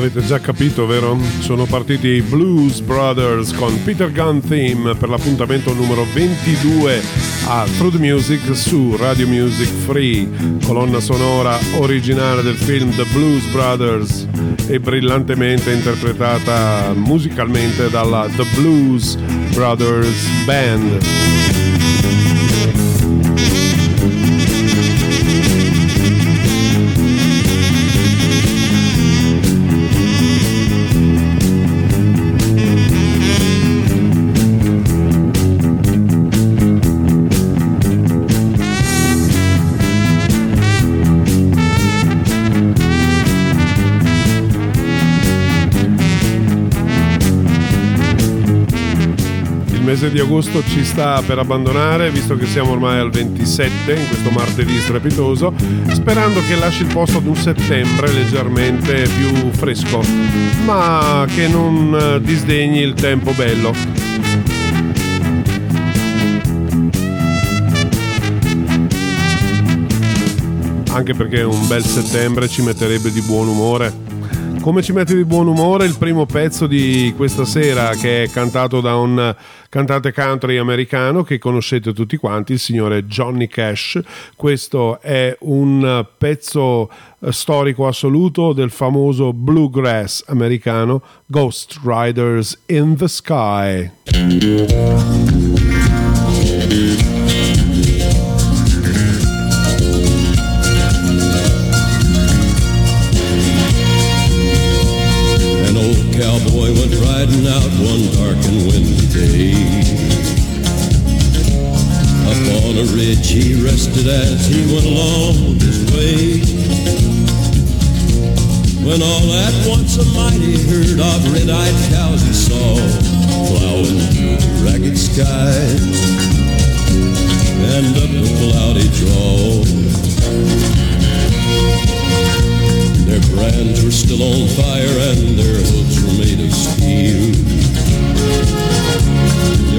Avete 0.00 0.24
già 0.24 0.40
capito, 0.40 0.86
vero? 0.86 1.18
Sono 1.40 1.66
partiti 1.66 2.08
i 2.08 2.22
Blues 2.22 2.80
Brothers 2.80 3.52
con 3.52 3.82
Peter 3.84 4.10
Gunn 4.10 4.38
Theme 4.38 4.94
per 4.94 5.10
l'appuntamento 5.10 5.74
numero 5.74 6.06
22 6.14 7.02
a 7.46 7.66
Through 7.76 7.96
Music 7.96 8.56
su 8.56 8.96
Radio 8.96 9.28
Music 9.28 9.68
Free, 9.84 10.26
colonna 10.64 11.00
sonora 11.00 11.58
originale 11.80 12.40
del 12.40 12.56
film 12.56 12.96
The 12.96 13.04
Blues 13.12 13.44
Brothers 13.50 14.26
e 14.68 14.80
brillantemente 14.80 15.70
interpretata 15.70 16.94
musicalmente 16.94 17.90
dalla 17.90 18.26
The 18.34 18.46
Blues 18.54 19.16
Brothers 19.52 20.26
Band. 20.46 21.59
Mese 49.90 50.08
di 50.08 50.20
agosto 50.20 50.62
ci 50.62 50.84
sta 50.84 51.20
per 51.20 51.40
abbandonare, 51.40 52.12
visto 52.12 52.36
che 52.36 52.46
siamo 52.46 52.70
ormai 52.70 53.00
al 53.00 53.10
27, 53.10 53.92
in 53.92 54.06
questo 54.06 54.30
martedì 54.30 54.78
strepitoso, 54.78 55.52
sperando 55.88 56.40
che 56.46 56.54
lasci 56.54 56.82
il 56.82 56.92
posto 56.92 57.18
ad 57.18 57.26
un 57.26 57.34
settembre 57.34 58.12
leggermente 58.12 59.08
più 59.08 59.50
fresco, 59.50 60.00
ma 60.64 61.26
che 61.34 61.48
non 61.48 61.98
eh, 62.00 62.20
disdegni 62.20 62.78
il 62.78 62.94
tempo 62.94 63.32
bello. 63.32 63.74
Anche 70.92 71.14
perché 71.14 71.42
un 71.42 71.66
bel 71.66 71.84
settembre 71.84 72.46
ci 72.46 72.62
metterebbe 72.62 73.10
di 73.10 73.22
buon 73.22 73.48
umore. 73.48 74.09
Come 74.60 74.82
ci 74.82 74.92
mette 74.92 75.14
di 75.14 75.24
buon 75.24 75.46
umore 75.46 75.86
il 75.86 75.96
primo 75.96 76.26
pezzo 76.26 76.66
di 76.66 77.14
questa 77.16 77.46
sera 77.46 77.94
che 77.94 78.24
è 78.24 78.30
cantato 78.30 78.82
da 78.82 78.94
un 78.94 79.34
cantante 79.70 80.12
country 80.12 80.58
americano 80.58 81.22
che 81.22 81.38
conoscete 81.38 81.94
tutti 81.94 82.18
quanti, 82.18 82.52
il 82.52 82.58
signore 82.58 83.06
Johnny 83.06 83.46
Cash. 83.46 83.98
Questo 84.36 85.00
è 85.00 85.34
un 85.40 86.06
pezzo 86.16 86.90
eh, 87.20 87.32
storico 87.32 87.86
assoluto 87.86 88.52
del 88.52 88.70
famoso 88.70 89.32
bluegrass 89.32 90.24
americano 90.26 91.02
Ghost 91.24 91.80
Riders 91.82 92.60
in 92.66 92.96
the 92.96 93.08
Sky. 93.08 93.90
A 113.30 113.36
ridge 113.36 113.44
he 113.44 113.64
rested 113.64 114.06
as 114.06 114.46
he 114.46 114.60
went 114.72 114.86
along 114.86 115.60
his 115.60 115.84
way. 115.92 116.40
When 118.84 119.02
all 119.02 119.32
at 119.32 119.68
once 119.68 119.96
a 119.98 120.04
mighty 120.14 120.56
herd 120.66 121.00
of 121.00 121.32
red-eyed 121.32 121.92
cows 121.92 122.22
he 122.22 122.32
saw 122.32 122.76
plowing 123.48 124.00
through 124.12 124.36
the 124.36 124.64
ragged 124.64 124.98
skies 124.98 126.20
and 127.74 127.96
up 127.96 128.10
a 128.10 128.26
cloudy 128.38 128.88
draw. 128.98 129.64
Their 133.06 133.20
brands 133.34 133.84
were 133.84 133.90
still 133.90 134.22
on 134.22 134.48
fire 134.48 134.98
and 135.10 135.38
their 135.38 135.56
hooves 135.56 136.02
were 136.02 136.18
made 136.18 136.40
of 136.40 136.52
steel. 136.52 137.49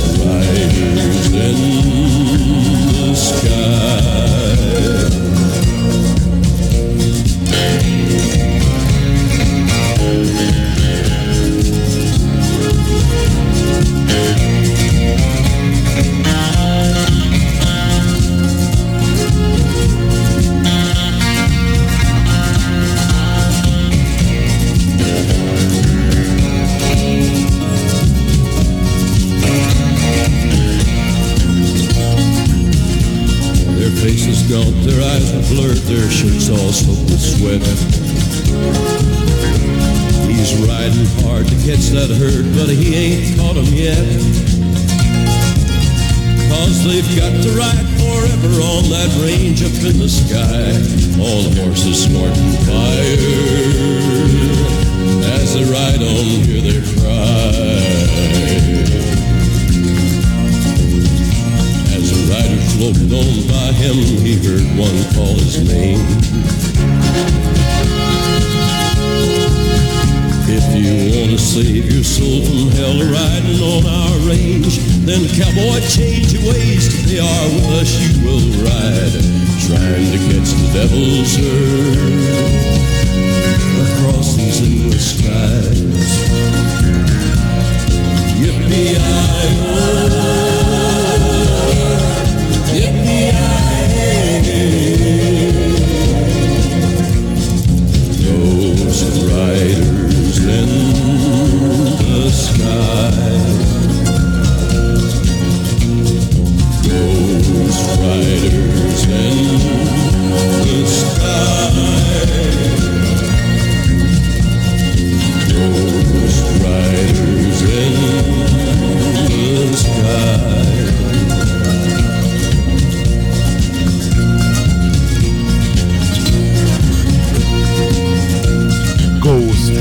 change 0.00 0.78
your 0.78 0.94
ways. 0.94 1.80
They 3.42 4.39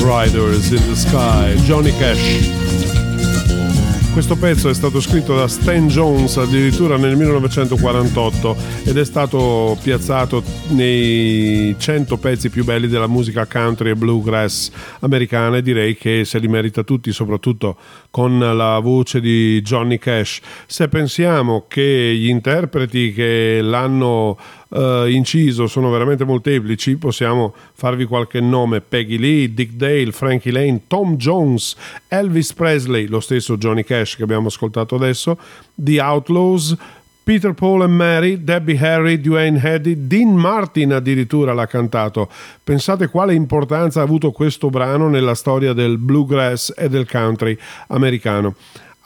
Riders 0.09 0.71
in 0.71 0.83
the 0.87 0.95
Sky, 0.95 1.53
Johnny 1.65 1.95
Cash. 1.95 2.57
Questo 4.11 4.35
pezzo 4.35 4.67
è 4.67 4.73
stato 4.73 4.99
scritto 4.99 5.35
da 5.35 5.47
Stan 5.47 5.87
Jones 5.87 6.35
addirittura 6.37 6.97
nel 6.97 7.15
1948 7.15 8.55
ed 8.85 8.97
è 8.97 9.05
stato 9.05 9.77
piazzato 9.81 10.43
nei 10.69 11.75
100 11.77 12.17
pezzi 12.17 12.49
più 12.49 12.63
belli 12.65 12.87
della 12.87 13.05
musica 13.05 13.45
country 13.45 13.91
e 13.91 13.95
bluegrass 13.95 14.71
americana 15.01 15.57
e 15.57 15.61
direi 15.61 15.95
che 15.95 16.25
se 16.25 16.39
li 16.39 16.47
merita 16.47 16.81
tutti, 16.81 17.11
soprattutto 17.11 17.77
con 18.09 18.39
la 18.39 18.79
voce 18.79 19.21
di 19.21 19.61
Johnny 19.61 19.99
Cash. 19.99 20.41
Se 20.65 20.87
pensiamo 20.87 21.65
che 21.67 22.15
gli 22.17 22.29
interpreti 22.29 23.13
che 23.13 23.59
l'hanno 23.61 24.37
eh, 24.69 25.05
inciso 25.09 25.67
sono 25.67 25.89
veramente 25.89 26.23
molteplici, 26.23 26.97
possiamo 26.97 27.53
farvi 27.73 28.05
qualche 28.05 28.39
nome: 28.39 28.81
Peggy 28.81 29.17
Lee, 29.17 29.53
Dick 29.53 29.73
Dale, 29.73 30.11
Frankie 30.11 30.51
Lane, 30.51 30.81
Tom 30.87 31.15
Jones, 31.15 31.75
Elvis 32.07 32.53
Presley, 32.53 33.07
lo 33.07 33.19
stesso 33.19 33.57
Johnny 33.57 33.83
Cash 33.83 34.15
che 34.15 34.23
abbiamo 34.23 34.47
ascoltato 34.47 34.95
adesso, 34.95 35.37
The 35.75 36.01
Outlaws. 36.01 36.77
Peter 37.21 37.53
Paul 37.53 37.83
and 37.83 37.93
Mary, 37.93 38.43
Debbie 38.43 38.75
Harry, 38.79 39.21
Dwayne 39.21 39.61
Eddy, 39.61 40.07
Dean 40.07 40.33
Martin 40.33 40.93
addirittura 40.93 41.53
l'ha 41.53 41.67
cantato. 41.67 42.27
Pensate 42.63 43.07
quale 43.07 43.35
importanza 43.35 43.99
ha 43.99 44.03
avuto 44.03 44.31
questo 44.31 44.71
brano 44.71 45.09
nella 45.09 45.35
storia 45.35 45.73
del 45.73 45.99
bluegrass 45.99 46.73
e 46.75 46.89
del 46.89 47.07
country 47.07 47.55
americano. 47.89 48.55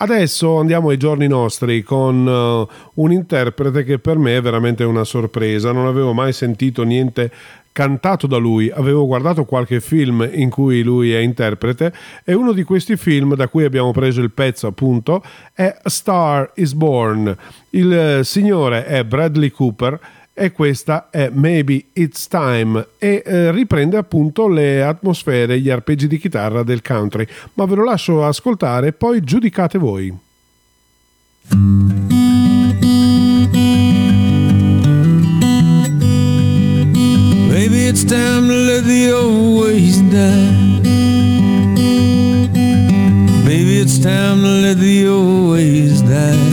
Adesso 0.04 0.60
andiamo 0.60 0.90
ai 0.90 0.98
giorni 0.98 1.28
nostri 1.28 1.82
con 1.82 2.28
uh, 2.28 3.02
un 3.02 3.12
interprete 3.14 3.86
che 3.86 4.00
per 4.00 4.18
me 4.18 4.36
è 4.36 4.42
veramente 4.42 4.84
una 4.84 5.06
sorpresa, 5.06 5.72
non 5.72 5.86
avevo 5.86 6.12
mai 6.12 6.34
sentito 6.34 6.84
niente 6.84 7.32
cantato 7.72 8.28
da 8.28 8.36
lui, 8.36 8.70
avevo 8.70 9.06
guardato 9.06 9.46
qualche 9.46 9.80
film 9.80 10.30
in 10.30 10.50
cui 10.50 10.84
lui 10.84 11.14
è 11.14 11.20
interprete 11.20 11.94
e 12.26 12.34
uno 12.34 12.52
di 12.52 12.64
questi 12.64 12.98
film 12.98 13.36
da 13.36 13.48
cui 13.48 13.64
abbiamo 13.64 13.92
preso 13.92 14.20
il 14.20 14.32
pezzo 14.32 14.68
appunto 14.68 15.24
è 15.54 15.74
Star 15.86 16.52
is 16.56 16.74
Born. 16.74 17.34
Il 17.70 17.94
eh, 17.94 18.24
signore 18.26 18.86
è 18.86 19.06
Bradley 19.06 19.52
Cooper 19.52 19.98
e 20.34 20.52
questa 20.52 21.10
è 21.12 21.30
Maybe 21.32 21.86
It's 21.94 22.28
Time 22.28 22.88
e 22.98 23.22
eh, 23.24 23.52
riprende 23.52 23.98
appunto 23.98 24.48
le 24.48 24.84
atmosfere, 24.84 25.60
gli 25.60 25.70
arpeggi 25.70 26.08
di 26.08 26.18
chitarra 26.18 26.64
del 26.64 26.82
country, 26.82 27.28
ma 27.54 27.66
ve 27.66 27.76
lo 27.76 27.84
lascio 27.84 28.26
ascoltare 28.26 28.94
poi 28.94 29.22
giudicate 29.22 29.78
voi. 29.78 30.18
Maybe 37.50 37.88
it's 37.88 38.04
time 38.04 38.48
to 38.48 38.54
let 38.54 38.86
the 38.86 39.12
old 39.12 39.62
ways 39.62 40.02
die. 40.10 40.82
Maybe 43.46 43.80
it's 43.80 44.00
time 44.00 44.42
to 44.42 44.48
let 44.62 44.80
the 44.80 45.08
old 45.08 45.52
ways 45.52 46.02
die. 46.02 46.53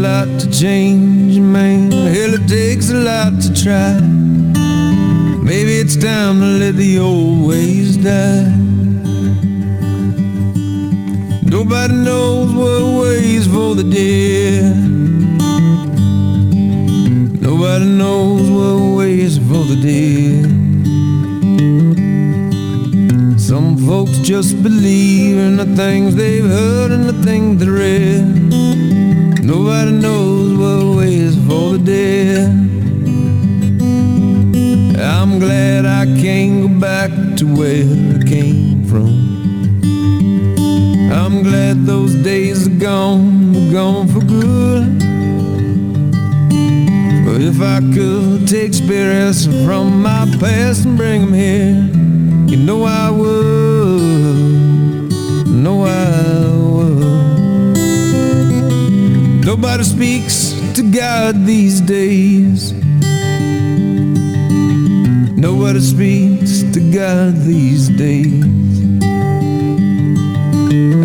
Lot 0.00 0.28
to 0.40 0.50
change 0.50 1.38
man. 1.38 1.90
Hell, 1.90 2.32
it 2.34 2.48
takes 2.48 2.90
a 2.90 2.94
lot 2.94 3.32
to 3.42 3.52
try. 3.52 4.00
Maybe 5.50 5.74
it's 5.78 5.96
time 5.96 6.40
to 6.40 6.46
let 6.62 6.76
the 6.76 6.98
old 6.98 7.46
ways 7.48 7.98
die. 7.98 8.56
Nobody 11.42 11.94
knows 11.94 12.50
what 12.54 13.02
ways 13.02 13.46
for 13.46 13.74
the 13.74 13.84
dead. 13.84 14.76
Nobody 17.42 17.84
knows 17.84 18.48
what 18.48 18.96
ways 18.96 19.36
for 19.36 19.64
the 19.72 19.78
dead. 19.90 20.48
Some 23.38 23.76
folks 23.86 24.16
just 24.20 24.62
believe 24.62 25.36
in 25.36 25.56
the 25.56 25.66
things 25.76 26.14
they've 26.14 26.44
heard 26.44 26.90
and 26.90 27.04
the 27.04 27.22
things 27.24 27.60
they 27.60 27.68
read. 27.68 28.59
Nobody 29.50 29.90
knows 29.90 30.56
what 30.56 30.98
ways 30.98 31.34
for 31.48 31.76
the 31.76 31.78
dead. 31.84 32.50
I'm 35.00 35.40
glad 35.40 35.84
I 35.86 36.04
can't 36.22 36.62
go 36.62 36.80
back 36.80 37.10
to 37.38 37.46
where 37.58 37.82
I 38.16 38.22
came 38.28 38.84
from. 38.84 39.10
I'm 41.12 41.42
glad 41.42 41.84
those 41.84 42.14
days 42.14 42.68
are 42.68 42.78
gone, 42.78 43.72
gone 43.72 44.06
for 44.06 44.20
good. 44.20 45.00
But 47.26 47.40
if 47.40 47.60
I 47.60 47.80
could 47.92 48.46
take 48.46 48.72
spirits 48.72 49.46
from 49.64 50.00
my 50.00 50.26
past 50.38 50.84
and 50.84 50.96
bring 50.96 51.22
them 51.22 51.34
here, 51.34 51.74
you 52.46 52.56
know 52.56 52.84
I 52.84 53.10
would. 53.10 53.59
Nobody 59.62 59.84
speaks 59.84 60.54
to 60.72 60.82
God 60.90 61.44
these 61.44 61.82
days. 61.82 62.72
Nobody 65.36 65.80
speaks 65.80 66.62
to 66.72 66.80
God 66.90 67.34
these 67.44 67.90
days. 67.90 68.42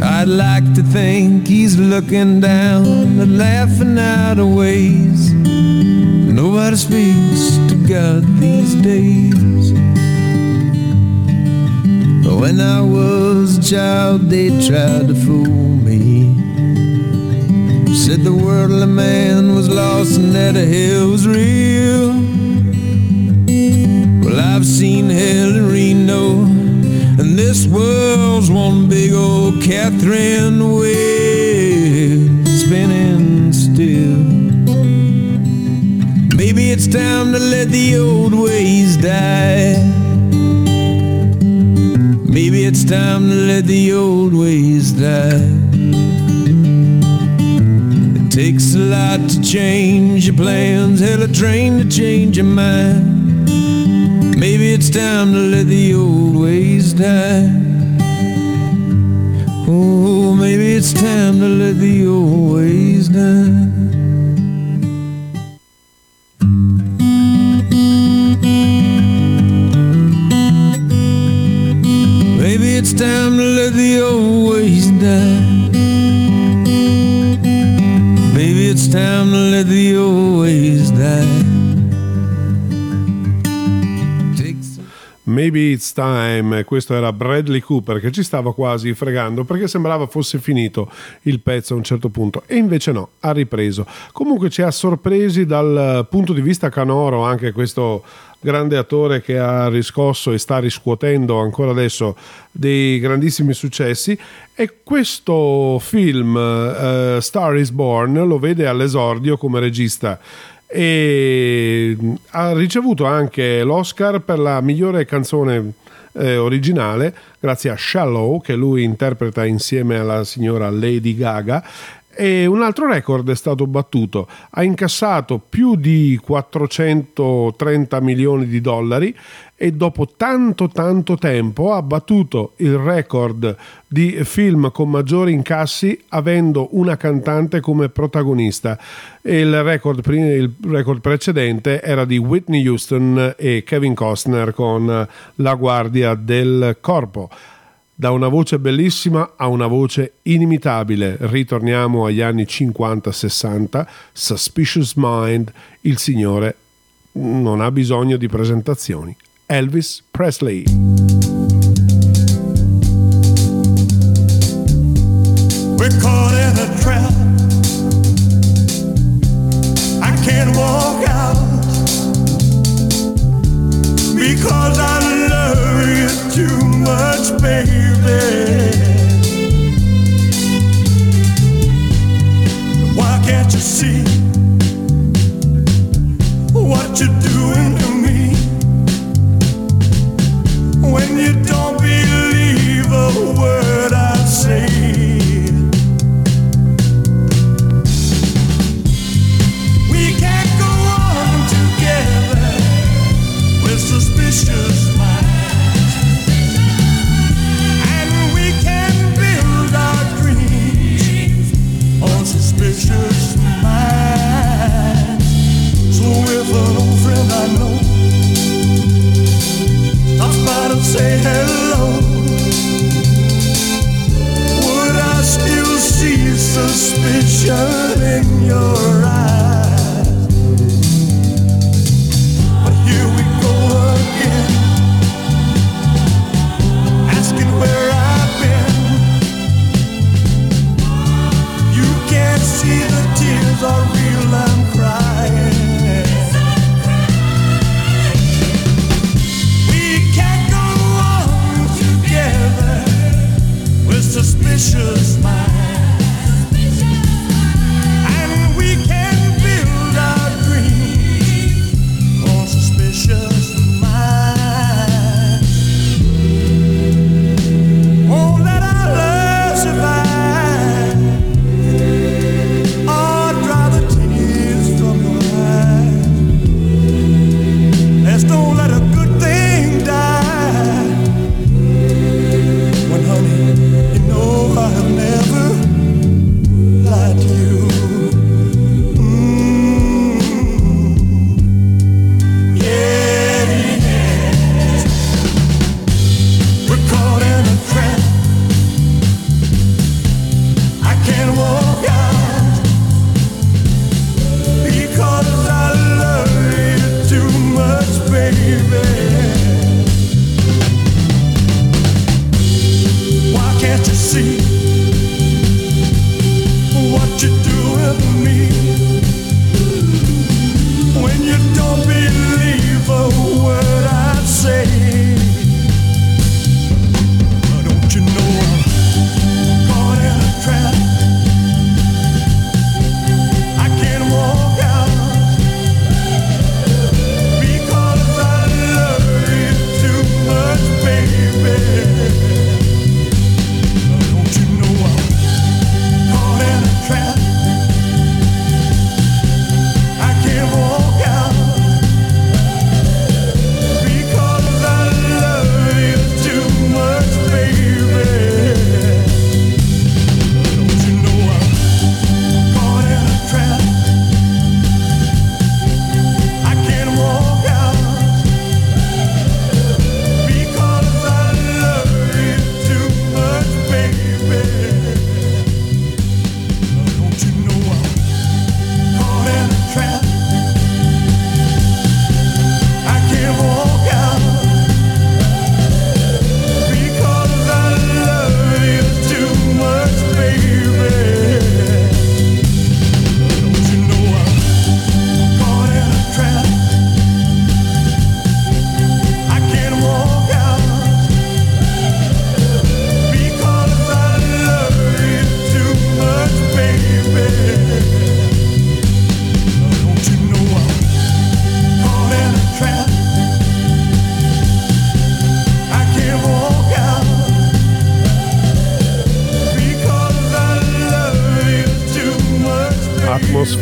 I'd 0.02 0.30
like 0.30 0.74
to 0.76 0.84
think 0.84 1.46
he's 1.50 1.78
looking 1.78 2.40
down 2.40 2.86
and 3.20 3.38
laughing 3.38 4.00
out 4.00 4.40
of 4.40 4.56
ways. 4.56 5.34
Nobody 5.34 6.78
speaks 6.78 7.58
to 7.68 7.76
God 7.90 8.24
these 8.40 8.74
days. 8.76 9.74
When 12.40 12.62
I 12.62 12.80
was 12.80 13.58
a 13.58 13.62
child, 13.62 14.30
they 14.30 14.48
tried 14.66 15.10
to 15.10 15.16
fool. 15.26 15.75
Said 18.06 18.24
the 18.24 18.32
worldly 18.32 18.86
man 18.86 19.56
was 19.56 19.68
lost 19.68 20.20
and 20.20 20.32
that 20.36 20.54
hell 20.54 21.10
was 21.10 21.28
real. 21.28 22.10
Well, 24.24 24.40
I've 24.40 24.64
seen 24.64 25.10
hell 25.10 25.56
in 25.56 25.72
Reno, 25.72 26.44
and 27.20 27.36
this 27.36 27.66
world's 27.66 28.52
one 28.52 28.88
big 28.88 29.12
old 29.12 29.60
Catherine 29.64 30.60
wheel 30.76 32.46
spinning 32.46 33.52
still. 33.52 34.22
Maybe 36.38 36.70
it's 36.70 36.86
time 36.86 37.34
to 37.34 37.40
let 37.40 37.70
the 37.70 37.98
old 37.98 38.36
ways 38.36 38.98
die. 38.98 39.82
Maybe 42.30 42.66
it's 42.66 42.84
time 42.84 43.30
to 43.30 43.36
let 43.36 43.66
the 43.66 43.94
old 43.94 44.36
ways 44.36 44.92
die. 44.92 45.55
Takes 48.36 48.76
a 48.76 48.80
lot 48.80 49.30
to 49.30 49.42
change 49.42 50.28
your 50.28 50.36
plans, 50.36 51.00
hell, 51.00 51.24
a 51.24 51.28
train 51.30 51.78
to 51.78 51.90
change 51.90 52.36
your 52.36 52.46
mind. 52.46 53.46
Maybe 54.38 54.74
it's 54.74 54.90
time 54.90 55.32
to 55.32 55.40
let 55.40 55.68
the 55.68 55.94
old 55.94 56.36
ways 56.36 56.92
die. 56.92 57.50
Oh, 59.70 60.36
maybe 60.38 60.74
it's 60.74 60.92
time 60.92 61.40
to 61.40 61.48
let 61.48 61.78
the 61.78 62.08
old 62.08 62.56
ways 62.56 63.08
die. 63.08 63.65
It's 85.76 85.92
Time, 85.92 86.64
questo 86.64 86.96
era 86.96 87.12
Bradley 87.12 87.60
Cooper 87.60 88.00
che 88.00 88.12
ci 88.12 88.24
stava 88.24 88.54
quasi 88.54 88.94
fregando 88.94 89.44
perché 89.44 89.68
sembrava 89.68 90.08
fosse 90.08 90.40
finito 90.40 90.90
il 91.24 91.42
pezzo 91.42 91.74
a 91.74 91.78
un 91.78 91.84
certo 91.84 92.08
punto 92.08 92.44
e 92.46 92.56
invece 92.56 92.94
no, 92.94 93.10
ha 93.20 93.32
ripreso. 93.32 93.86
Comunque 94.14 94.50
ci 94.50 94.62
ha 94.62 94.72
sorpresi 94.72 95.46
dal 95.46 96.08
punto 96.10 96.32
di 96.32 96.42
vista 96.42 96.70
canoro 96.70 97.24
anche 97.24 97.52
questo 97.52 98.04
grande 98.40 98.78
attore 98.78 99.22
che 99.22 99.38
ha 99.38 99.68
riscosso 99.68 100.32
e 100.32 100.38
sta 100.38 100.60
riscuotendo 100.60 101.40
ancora 101.40 101.72
adesso 101.72 102.16
dei 102.52 103.00
grandissimi 103.00 103.54
successi 103.54 104.18
e 104.54 104.82
questo 104.84 105.78
film 105.80 106.36
uh, 106.36 107.20
Star 107.20 107.58
is 107.58 107.72
Born 107.72 108.14
lo 108.26 108.38
vede 108.38 108.68
all'esordio 108.68 109.36
come 109.36 109.60
regista 109.60 110.20
e 110.76 111.96
ha 112.32 112.52
ricevuto 112.52 113.06
anche 113.06 113.64
l'Oscar 113.64 114.20
per 114.20 114.40
la 114.40 114.60
migliore 114.60 115.06
canzone 115.06 115.72
eh, 116.12 116.36
originale 116.36 117.16
grazie 117.40 117.70
a 117.70 117.78
Shallow 117.78 118.42
che 118.42 118.56
lui 118.56 118.84
interpreta 118.84 119.46
insieme 119.46 119.98
alla 119.98 120.26
signora 120.26 120.70
Lady 120.70 121.16
Gaga 121.16 121.64
e 122.16 122.46
un 122.46 122.62
altro 122.62 122.88
record 122.88 123.30
è 123.30 123.36
stato 123.36 123.68
battuto, 123.68 124.28
ha 124.52 124.64
incassato 124.64 125.38
più 125.38 125.76
di 125.76 126.18
430 126.22 128.00
milioni 128.00 128.48
di 128.48 128.62
dollari 128.62 129.16
e 129.58 129.72
dopo 129.72 130.08
tanto 130.18 130.68
tanto 130.70 131.16
tempo 131.18 131.74
ha 131.74 131.82
battuto 131.82 132.54
il 132.58 132.78
record 132.78 133.56
di 133.88 134.18
film 134.24 134.72
con 134.72 134.90
maggiori 134.90 135.32
incassi 135.32 135.98
avendo 136.10 136.70
una 136.72 136.98
cantante 136.98 137.60
come 137.60 137.90
protagonista. 137.90 138.78
Il 139.22 139.64
record, 139.64 140.06
il 140.08 140.54
record 140.68 141.02
precedente 141.02 141.82
era 141.82 142.06
di 142.06 142.18
Whitney 142.18 142.66
Houston 142.68 143.36
e 143.38 143.64
Kevin 143.66 143.94
Costner 143.94 144.54
con 144.54 145.08
La 145.36 145.54
guardia 145.56 146.16
del 146.16 146.78
corpo. 146.80 147.30
Da 147.98 148.12
una 148.12 148.28
voce 148.28 148.60
bellissima 148.60 149.36
a 149.38 149.48
una 149.48 149.68
voce 149.68 150.16
inimitabile, 150.24 151.16
ritorniamo 151.22 152.06
agli 152.06 152.20
anni 152.20 152.44
50-60, 152.44 153.88
Suspicious 154.12 154.96
Mind, 154.98 155.50
il 155.82 155.98
signore 155.98 156.58
non 157.14 157.62
ha 157.62 157.72
bisogno 157.72 158.18
di 158.18 158.28
presentazioni. 158.28 159.16
Elvis 159.46 160.04
Presley. 160.12 160.66
We're 165.78 166.35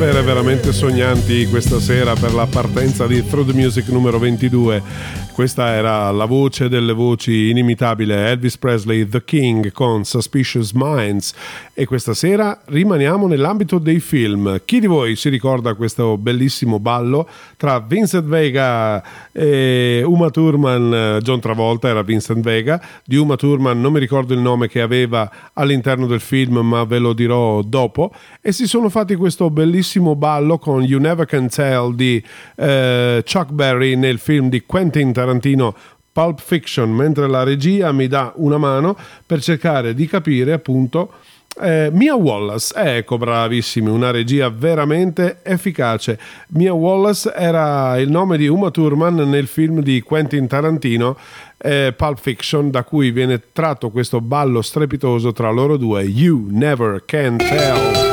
atmosfere 0.04 0.22
veramente 0.22 0.74
sognanti 0.74 1.48
questa 1.48 1.80
sera 1.80 2.14
per 2.14 2.34
la 2.34 2.46
partenza 2.46 3.08
di 3.08 3.26
Through 3.26 3.52
the 3.52 3.54
Music 3.54 3.88
numero 3.88 4.20
22 4.20 4.82
questa 5.34 5.74
era 5.74 6.12
la 6.12 6.26
voce 6.26 6.70
delle 6.70 6.94
voci 6.94 7.50
inimitabile 7.50 8.30
Elvis 8.30 8.56
Presley, 8.56 9.08
The 9.08 9.24
King 9.24 9.72
con 9.72 10.04
Suspicious 10.06 10.74
Minds 10.74 11.34
e 11.74 11.88
questa 11.88 12.14
sera 12.14 12.62
rimaniamo 12.66 13.26
nell'ambito 13.26 13.80
dei 13.80 14.00
film. 14.00 14.62
Chi 14.64 14.80
di 14.80 14.86
voi 14.86 15.16
si 15.16 15.30
ricorda 15.30 15.74
questo 15.74 16.20
bellissimo 16.20 16.80
ballo 16.80 17.28
tra 17.58 17.80
Vincent 17.80 18.26
Vega 18.26 19.04
e 19.32 20.04
Uma 20.06 20.30
Thurman? 20.30 21.18
John 21.24 21.40
Travolta 21.40 21.88
era 21.88 22.04
Vincent 22.04 22.44
Vega, 22.44 22.80
di 23.04 23.16
Uma 23.16 23.36
Thurman 23.36 23.82
non 23.82 23.94
mi 23.94 24.00
ricordo 24.00 24.36
il 24.36 24.40
nome 24.40 24.68
che 24.68 24.82
aveva 24.82 25.30
all'interno 25.54 26.06
del 26.06 26.20
film 26.20 26.58
ma 26.60 26.84
ve 26.84 27.00
lo 27.00 27.14
dirò 27.14 27.64
dopo 27.64 28.14
e 28.40 28.52
si 28.52 28.68
sono 28.68 28.88
fatti 28.90 29.16
questo 29.16 29.50
bellissimo 29.50 29.93
ballo 30.00 30.58
con 30.58 30.84
You 30.84 31.00
Never 31.00 31.26
Can 31.26 31.50
Tell 31.50 31.94
di 31.94 32.24
eh, 32.56 33.24
Chuck 33.26 33.52
Berry 33.52 33.96
nel 33.96 34.20
film 34.20 34.50
di 34.50 34.64
Quentin 34.66 35.12
Tarantino 35.12 35.32
Tarantino 35.34 35.76
Pulp 36.12 36.40
Fiction, 36.40 36.92
mentre 36.92 37.28
la 37.28 37.44
regia 37.44 37.92
mi 37.92 38.08
dà 38.08 38.34
una 38.36 38.58
mano 38.58 38.96
per 39.26 39.42
cercare 39.42 39.96
di 39.96 40.06
capire 40.06 40.54
appunto 40.54 41.12
eh, 41.60 41.90
Mia 41.92 42.16
Wallace, 42.16 42.74
eh, 42.76 42.98
ecco 42.98 43.18
bravissimi, 43.18 43.90
una 43.90 44.12
regia 44.12 44.50
veramente 44.50 45.40
efficace. 45.44 46.20
Mia 46.50 46.74
Wallace 46.74 47.32
era 47.34 47.98
il 48.00 48.10
nome 48.12 48.38
di 48.38 48.48
Uma 48.48 48.70
Thurman 48.70 49.16
nel 49.16 49.48
film 49.48 49.82
di 49.82 50.02
Quentin 50.02 50.48
Tarantino, 50.48 51.18
eh, 51.58 51.94
Pulp 51.96 52.20
Fiction, 52.20 52.70
da 52.70 52.84
cui 52.84 53.10
viene 53.12 53.42
tratto 53.52 53.90
questo 53.90 54.22
ballo 54.22 54.62
strepitoso 54.62 55.32
tra 55.32 55.50
loro 55.50 55.78
due, 55.78 56.04
You 56.04 56.48
Never 56.50 57.04
Can 57.06 57.38
Tell. 57.38 58.13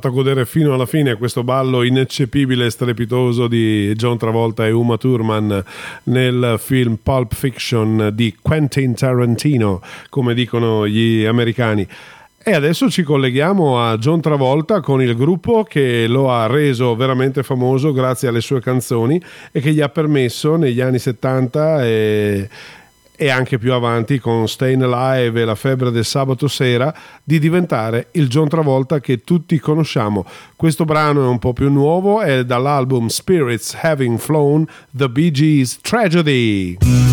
fatto 0.00 0.10
godere 0.12 0.46
fino 0.46 0.72
alla 0.72 0.86
fine 0.86 1.16
questo 1.16 1.44
ballo 1.44 1.82
ineccepibile 1.82 2.64
e 2.64 2.70
strepitoso 2.70 3.46
di 3.46 3.92
John 3.96 4.16
Travolta 4.16 4.66
e 4.66 4.70
Uma 4.70 4.96
Thurman 4.96 5.62
nel 6.04 6.56
film 6.58 6.96
Pulp 7.02 7.34
Fiction 7.34 8.10
di 8.14 8.34
Quentin 8.40 8.94
Tarantino, 8.94 9.82
come 10.08 10.32
dicono 10.32 10.88
gli 10.88 11.26
americani. 11.26 11.86
E 12.42 12.54
adesso 12.54 12.88
ci 12.88 13.02
colleghiamo 13.02 13.78
a 13.78 13.98
John 13.98 14.22
Travolta 14.22 14.80
con 14.80 15.02
il 15.02 15.14
gruppo 15.14 15.64
che 15.64 16.06
lo 16.06 16.32
ha 16.32 16.46
reso 16.46 16.96
veramente 16.96 17.42
famoso 17.42 17.92
grazie 17.92 18.28
alle 18.28 18.40
sue 18.40 18.62
canzoni 18.62 19.22
e 19.52 19.60
che 19.60 19.72
gli 19.72 19.82
ha 19.82 19.90
permesso 19.90 20.56
negli 20.56 20.80
anni 20.80 20.98
70 20.98 21.84
e 21.84 22.48
e 23.20 23.28
anche 23.28 23.58
più 23.58 23.74
avanti 23.74 24.18
con 24.18 24.48
Stayin' 24.48 24.82
Alive 24.82 25.42
e 25.42 25.44
la 25.44 25.54
febbre 25.54 25.90
del 25.90 26.06
sabato 26.06 26.48
sera 26.48 26.90
di 27.22 27.38
diventare 27.38 28.06
il 28.12 28.28
John 28.28 28.48
Travolta 28.48 28.98
che 28.98 29.20
tutti 29.20 29.58
conosciamo. 29.58 30.24
Questo 30.56 30.86
brano 30.86 31.24
è 31.24 31.28
un 31.28 31.38
po' 31.38 31.52
più 31.52 31.70
nuovo, 31.70 32.22
è 32.22 32.46
dall'album 32.46 33.08
Spirits 33.08 33.76
Having 33.78 34.16
Flown, 34.16 34.66
The 34.90 35.10
Bee 35.10 35.30
Gees 35.30 35.80
Tragedy. 35.82 37.09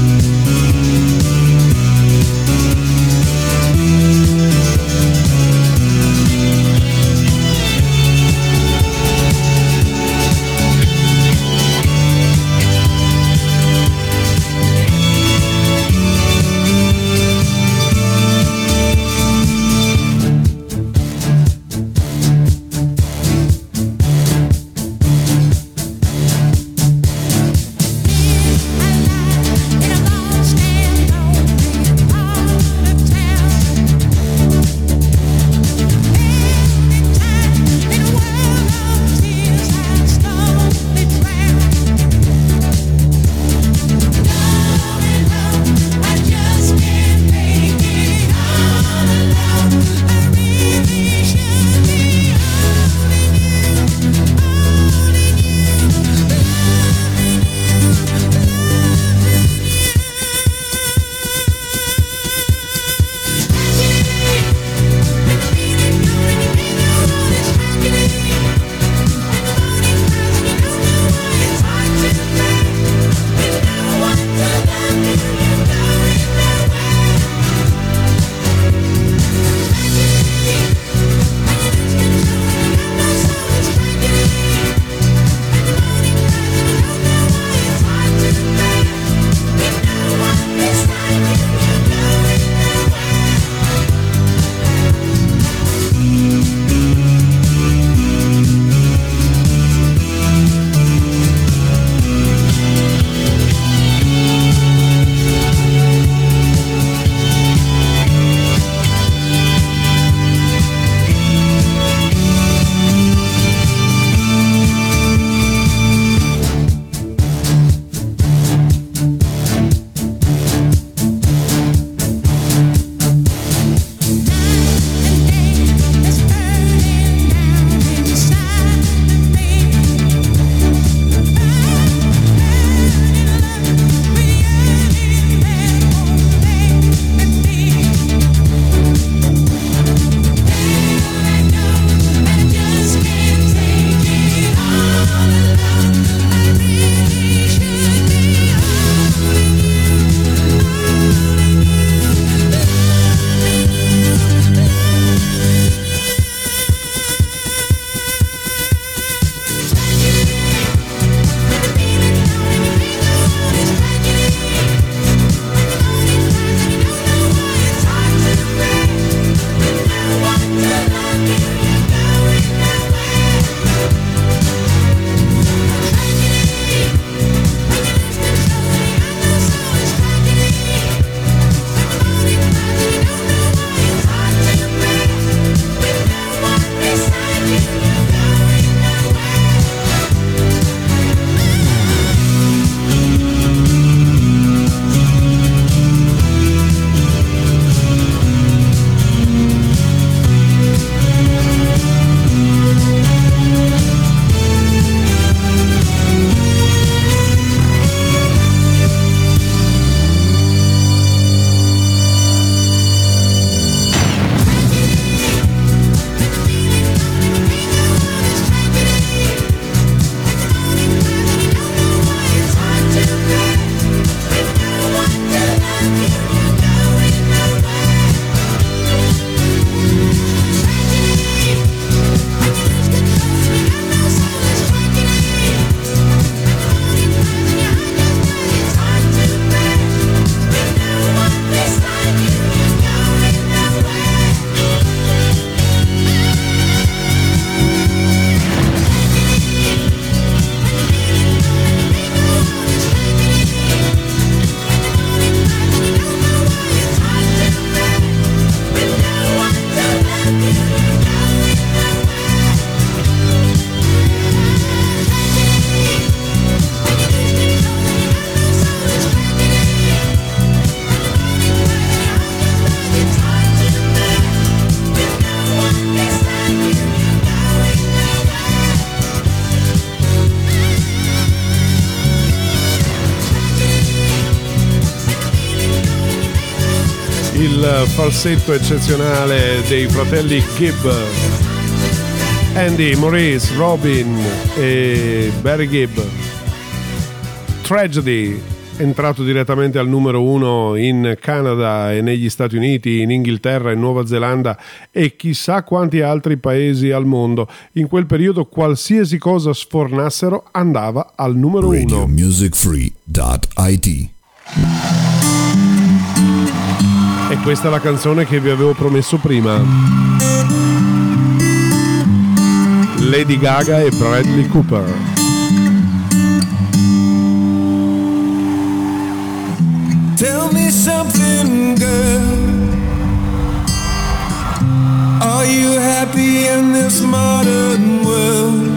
Falsetto 288.10 288.54
eccezionale 288.54 289.62
dei 289.67 289.86
fratelli 289.89 290.41
Gibb. 290.56 290.86
Andy, 292.54 292.96
Maurice, 292.96 293.54
Robin 293.56 294.17
e 294.56 295.30
Barry 295.41 295.67
Gibb. 295.67 295.98
Tragedy, 297.63 298.41
entrato 298.78 299.26
direttamente 299.26 299.78
al 299.78 299.89
numero 299.89 300.24
uno 300.24 300.78
in 300.78 301.17
Canada 301.20 301.93
e 301.93 302.00
negli 302.02 302.30
Stati 302.30 302.56
Uniti, 302.56 303.02
in 303.02 303.12
Inghilterra 303.12 303.72
e 303.72 303.76
Nuova 303.76 304.06
Zelanda 304.06 304.58
e 304.89 305.17
chissà 305.17 305.63
quanti 305.63 306.00
altri 306.00 306.38
paesi 306.38 306.91
al 306.91 307.06
mondo. 307.06 307.50
In 307.74 307.89
quel 307.89 308.06
periodo 308.06 308.46
qualsiasi 308.46 309.17
cosa 309.17 309.54
sfornassero 309.54 310.46
andava 310.52 311.12
al 311.13 311.36
numero 311.36 311.67
uno. 311.67 312.08
E 317.30 317.38
questa 317.44 317.68
è 317.68 317.72
la 317.72 317.82
canzone 317.82 318.26
che 318.26 318.40
vi 318.40 318.50
avevo 318.50 318.74
promesso 318.74 319.18
prima. 319.18 319.62
Lady 323.00 323.38
Gaga 323.38 323.82
e 323.82 323.90
Bradley 323.90 324.48
Cooper. 324.48 324.94
Tell 330.16 330.52
me 330.52 330.72
something, 330.72 331.78
girl. 331.78 332.68
Are 335.22 335.46
you 335.46 335.80
happy 335.80 336.48
in 336.48 336.72
this 336.74 337.02
modern 337.02 338.04
world? 338.06 338.77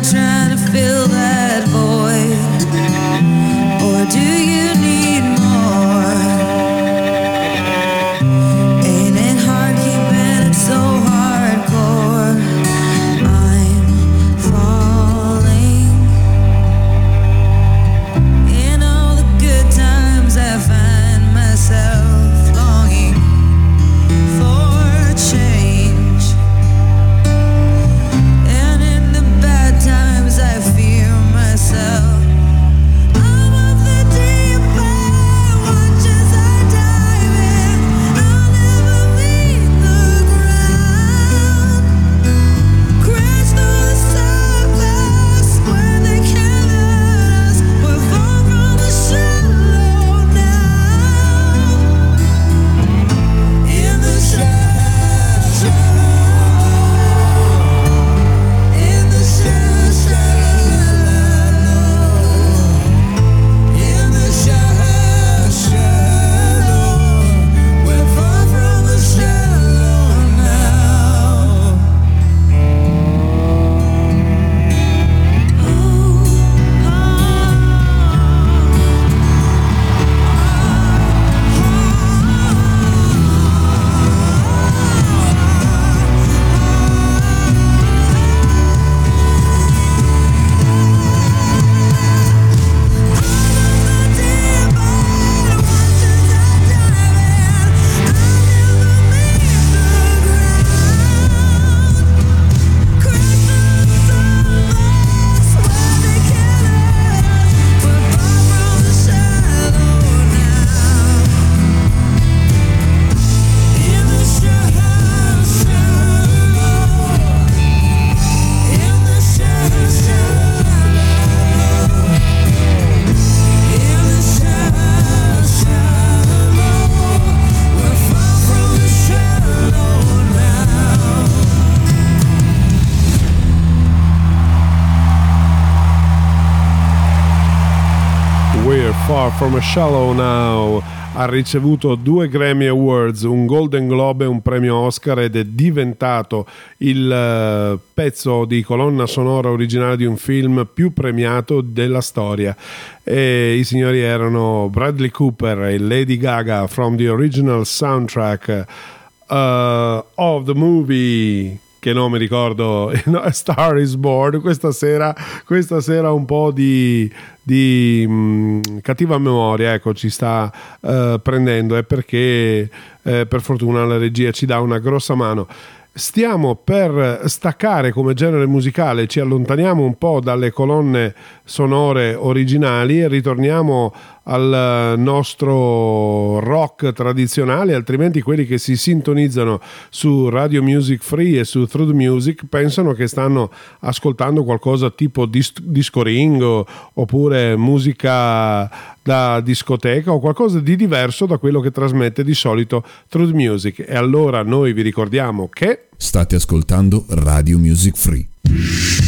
Trying 0.00 0.50
to 0.50 0.58
fill 0.70 1.08
that 1.08 1.64
void? 1.66 2.38
Or 3.82 4.06
do 4.08 4.20
you 4.20 4.67
From 139.48 139.62
Shallow 139.62 140.12
Now 140.12 140.82
ha 141.14 141.24
ricevuto 141.24 141.94
due 141.94 142.28
Grammy 142.28 142.66
Awards, 142.66 143.22
un 143.22 143.46
Golden 143.46 143.88
Globe 143.88 144.24
e 144.24 144.26
un 144.26 144.42
premio 144.42 144.76
Oscar 144.76 145.20
ed 145.20 145.36
è 145.36 145.44
diventato 145.44 146.46
il 146.78 147.10
eh, 147.10 147.78
pezzo 147.94 148.44
di 148.44 148.62
colonna 148.62 149.06
sonora 149.06 149.48
originale 149.48 149.96
di 149.96 150.04
un 150.04 150.18
film 150.18 150.68
più 150.70 150.92
premiato 150.92 151.62
della 151.62 152.02
storia. 152.02 152.54
E 153.02 153.54
I 153.54 153.64
signori 153.64 154.02
erano 154.02 154.68
Bradley 154.70 155.08
Cooper 155.08 155.60
e 155.60 155.78
Lady 155.78 156.18
Gaga 156.18 156.66
from 156.66 156.96
the 156.96 157.08
original 157.08 157.62
soundtrack 157.64 158.66
uh, 159.28 160.04
of 160.14 160.44
the 160.44 160.54
movie 160.54 161.58
che 161.88 161.94
nome 161.94 162.18
ricordo 162.18 162.92
no, 163.06 163.22
Star 163.30 163.78
is 163.78 163.94
Born 163.96 164.40
questa 164.40 164.72
sera, 164.72 165.14
questa 165.46 165.80
sera 165.80 166.12
un 166.12 166.26
po' 166.26 166.50
di, 166.52 167.10
di 167.42 168.06
mh, 168.06 168.80
cattiva 168.82 169.16
memoria 169.18 169.72
ecco 169.72 169.94
ci 169.94 170.10
sta 170.10 170.52
uh, 170.80 171.20
prendendo 171.22 171.76
è 171.76 171.84
perché 171.84 172.68
eh, 173.02 173.26
per 173.26 173.40
fortuna 173.40 173.86
la 173.86 173.96
regia 173.96 174.30
ci 174.32 174.44
dà 174.44 174.60
una 174.60 174.78
grossa 174.78 175.14
mano. 175.14 175.46
Stiamo 175.90 176.54
per 176.54 177.22
staccare 177.24 177.90
come 177.90 178.14
genere 178.14 178.46
musicale, 178.46 179.08
ci 179.08 179.18
allontaniamo 179.18 179.82
un 179.82 179.96
po' 179.96 180.20
dalle 180.20 180.52
colonne 180.52 181.12
sonore 181.42 182.14
originali 182.14 183.00
e 183.00 183.08
ritorniamo 183.08 183.92
al 184.28 184.94
nostro 184.98 186.40
rock 186.40 186.92
tradizionale, 186.92 187.74
altrimenti 187.74 188.20
quelli 188.20 188.46
che 188.46 188.58
si 188.58 188.76
sintonizzano 188.76 189.60
su 189.90 190.28
Radio 190.28 190.62
Music 190.62 191.02
Free 191.02 191.40
e 191.40 191.44
su 191.44 191.66
Through 191.66 191.92
Music 191.92 192.44
pensano 192.48 192.92
che 192.92 193.06
stanno 193.06 193.50
ascoltando 193.80 194.44
qualcosa 194.44 194.90
tipo 194.90 195.26
dis- 195.26 195.60
disco 195.60 196.02
ringo 196.02 196.66
oppure 196.94 197.56
musica 197.56 198.96
da 199.02 199.40
discoteca 199.40 200.12
o 200.12 200.20
qualcosa 200.20 200.60
di 200.60 200.76
diverso 200.76 201.24
da 201.24 201.38
quello 201.38 201.60
che 201.60 201.70
trasmette 201.70 202.22
di 202.22 202.34
solito 202.34 202.84
Through 203.08 203.30
the 203.30 203.34
Music. 203.34 203.84
E 203.86 203.96
allora 203.96 204.42
noi 204.42 204.72
vi 204.72 204.82
ricordiamo 204.82 205.48
che 205.48 205.88
State 205.96 206.36
ascoltando 206.36 207.04
Radio 207.08 207.58
Music 207.58 207.96
Free. 207.96 209.07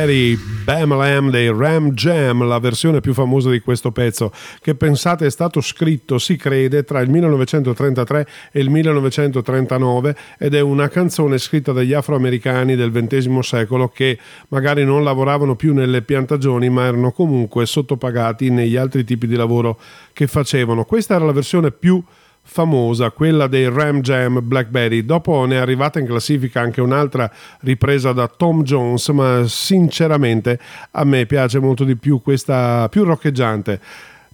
Blackberry 0.00 0.38
Bam 0.64 0.96
Lam 0.96 1.30
dei 1.30 1.48
Ram 1.48 1.90
Jam, 1.92 2.44
la 2.44 2.58
versione 2.58 3.00
più 3.00 3.12
famosa 3.12 3.50
di 3.50 3.60
questo 3.60 3.90
pezzo, 3.92 4.32
che 4.62 4.74
pensate 4.74 5.26
è 5.26 5.30
stato 5.30 5.60
scritto, 5.60 6.18
si 6.18 6.36
crede, 6.36 6.84
tra 6.84 7.00
il 7.00 7.10
1933 7.10 8.26
e 8.50 8.60
il 8.60 8.70
1939 8.70 10.16
ed 10.38 10.54
è 10.54 10.60
una 10.60 10.88
canzone 10.88 11.36
scritta 11.36 11.72
dagli 11.72 11.92
afroamericani 11.92 12.76
del 12.76 12.90
XX 12.90 13.38
secolo 13.40 13.88
che 13.88 14.18
magari 14.48 14.84
non 14.84 15.04
lavoravano 15.04 15.54
più 15.54 15.74
nelle 15.74 16.00
piantagioni 16.00 16.70
ma 16.70 16.86
erano 16.86 17.12
comunque 17.12 17.66
sottopagati 17.66 18.48
negli 18.48 18.76
altri 18.76 19.04
tipi 19.04 19.26
di 19.26 19.36
lavoro 19.36 19.78
che 20.14 20.26
facevano. 20.26 20.84
Questa 20.84 21.14
era 21.14 21.26
la 21.26 21.32
versione 21.32 21.72
più 21.72 22.02
quella 23.14 23.46
dei 23.46 23.68
Ram 23.68 24.00
Jam 24.00 24.40
Blackberry. 24.42 25.04
Dopo 25.04 25.44
ne 25.44 25.56
è 25.56 25.58
arrivata 25.58 25.98
in 25.98 26.06
classifica 26.06 26.60
anche 26.60 26.80
un'altra 26.80 27.30
ripresa 27.60 28.12
da 28.12 28.28
Tom 28.28 28.62
Jones, 28.62 29.08
ma 29.08 29.44
sinceramente 29.46 30.58
a 30.92 31.04
me 31.04 31.26
piace 31.26 31.58
molto 31.58 31.84
di 31.84 31.96
più 31.96 32.20
questa 32.20 32.88
più 32.90 33.04
roccheggiante. 33.04 33.80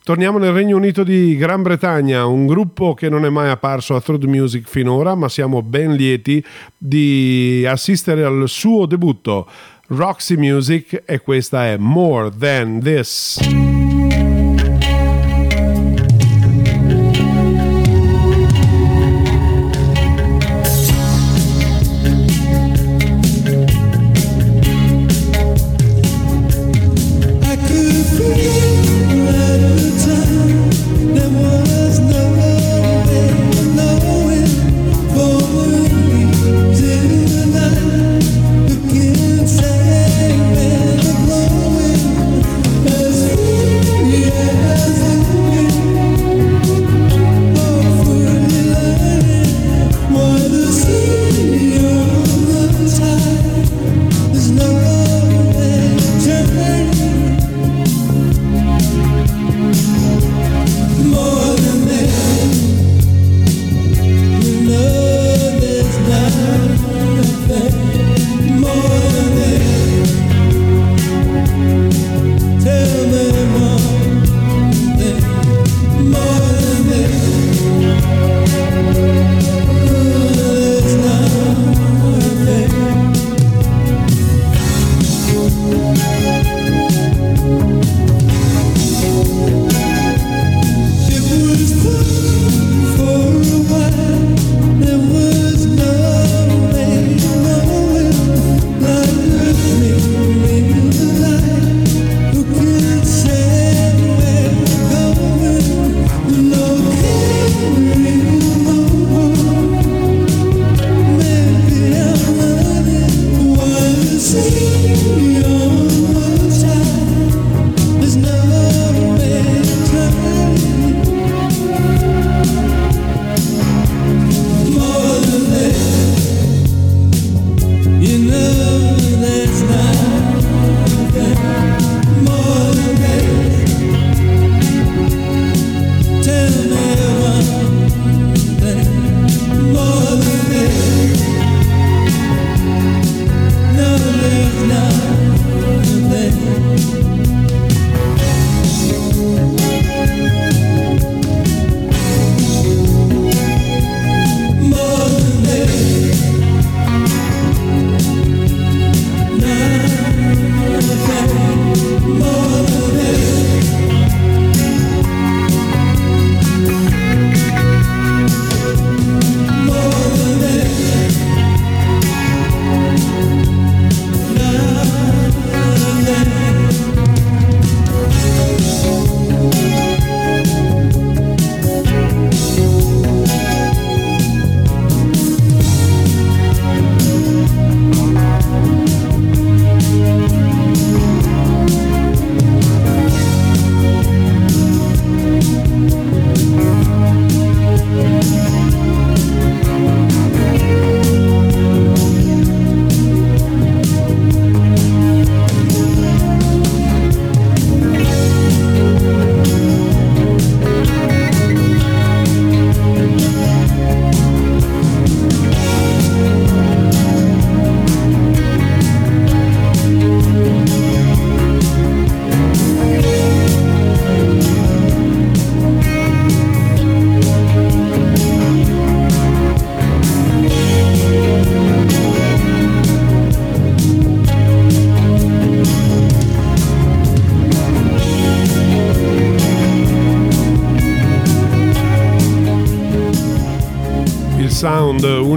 Torniamo 0.06 0.38
nel 0.38 0.52
Regno 0.52 0.76
Unito 0.76 1.02
di 1.02 1.36
Gran 1.36 1.62
Bretagna, 1.62 2.26
un 2.26 2.46
gruppo 2.46 2.94
che 2.94 3.08
non 3.08 3.24
è 3.24 3.28
mai 3.28 3.50
apparso 3.50 3.96
a 3.96 4.00
Through 4.00 4.24
Music 4.26 4.68
finora, 4.68 5.16
ma 5.16 5.28
siamo 5.28 5.62
ben 5.62 5.94
lieti 5.94 6.44
di 6.78 7.66
assistere 7.68 8.22
al 8.22 8.44
suo 8.46 8.86
debutto. 8.86 9.48
Roxy 9.88 10.36
Music 10.36 11.02
e 11.04 11.20
questa 11.20 11.66
è 11.66 11.76
More 11.76 12.30
Than 12.38 12.80
This. 12.80 13.65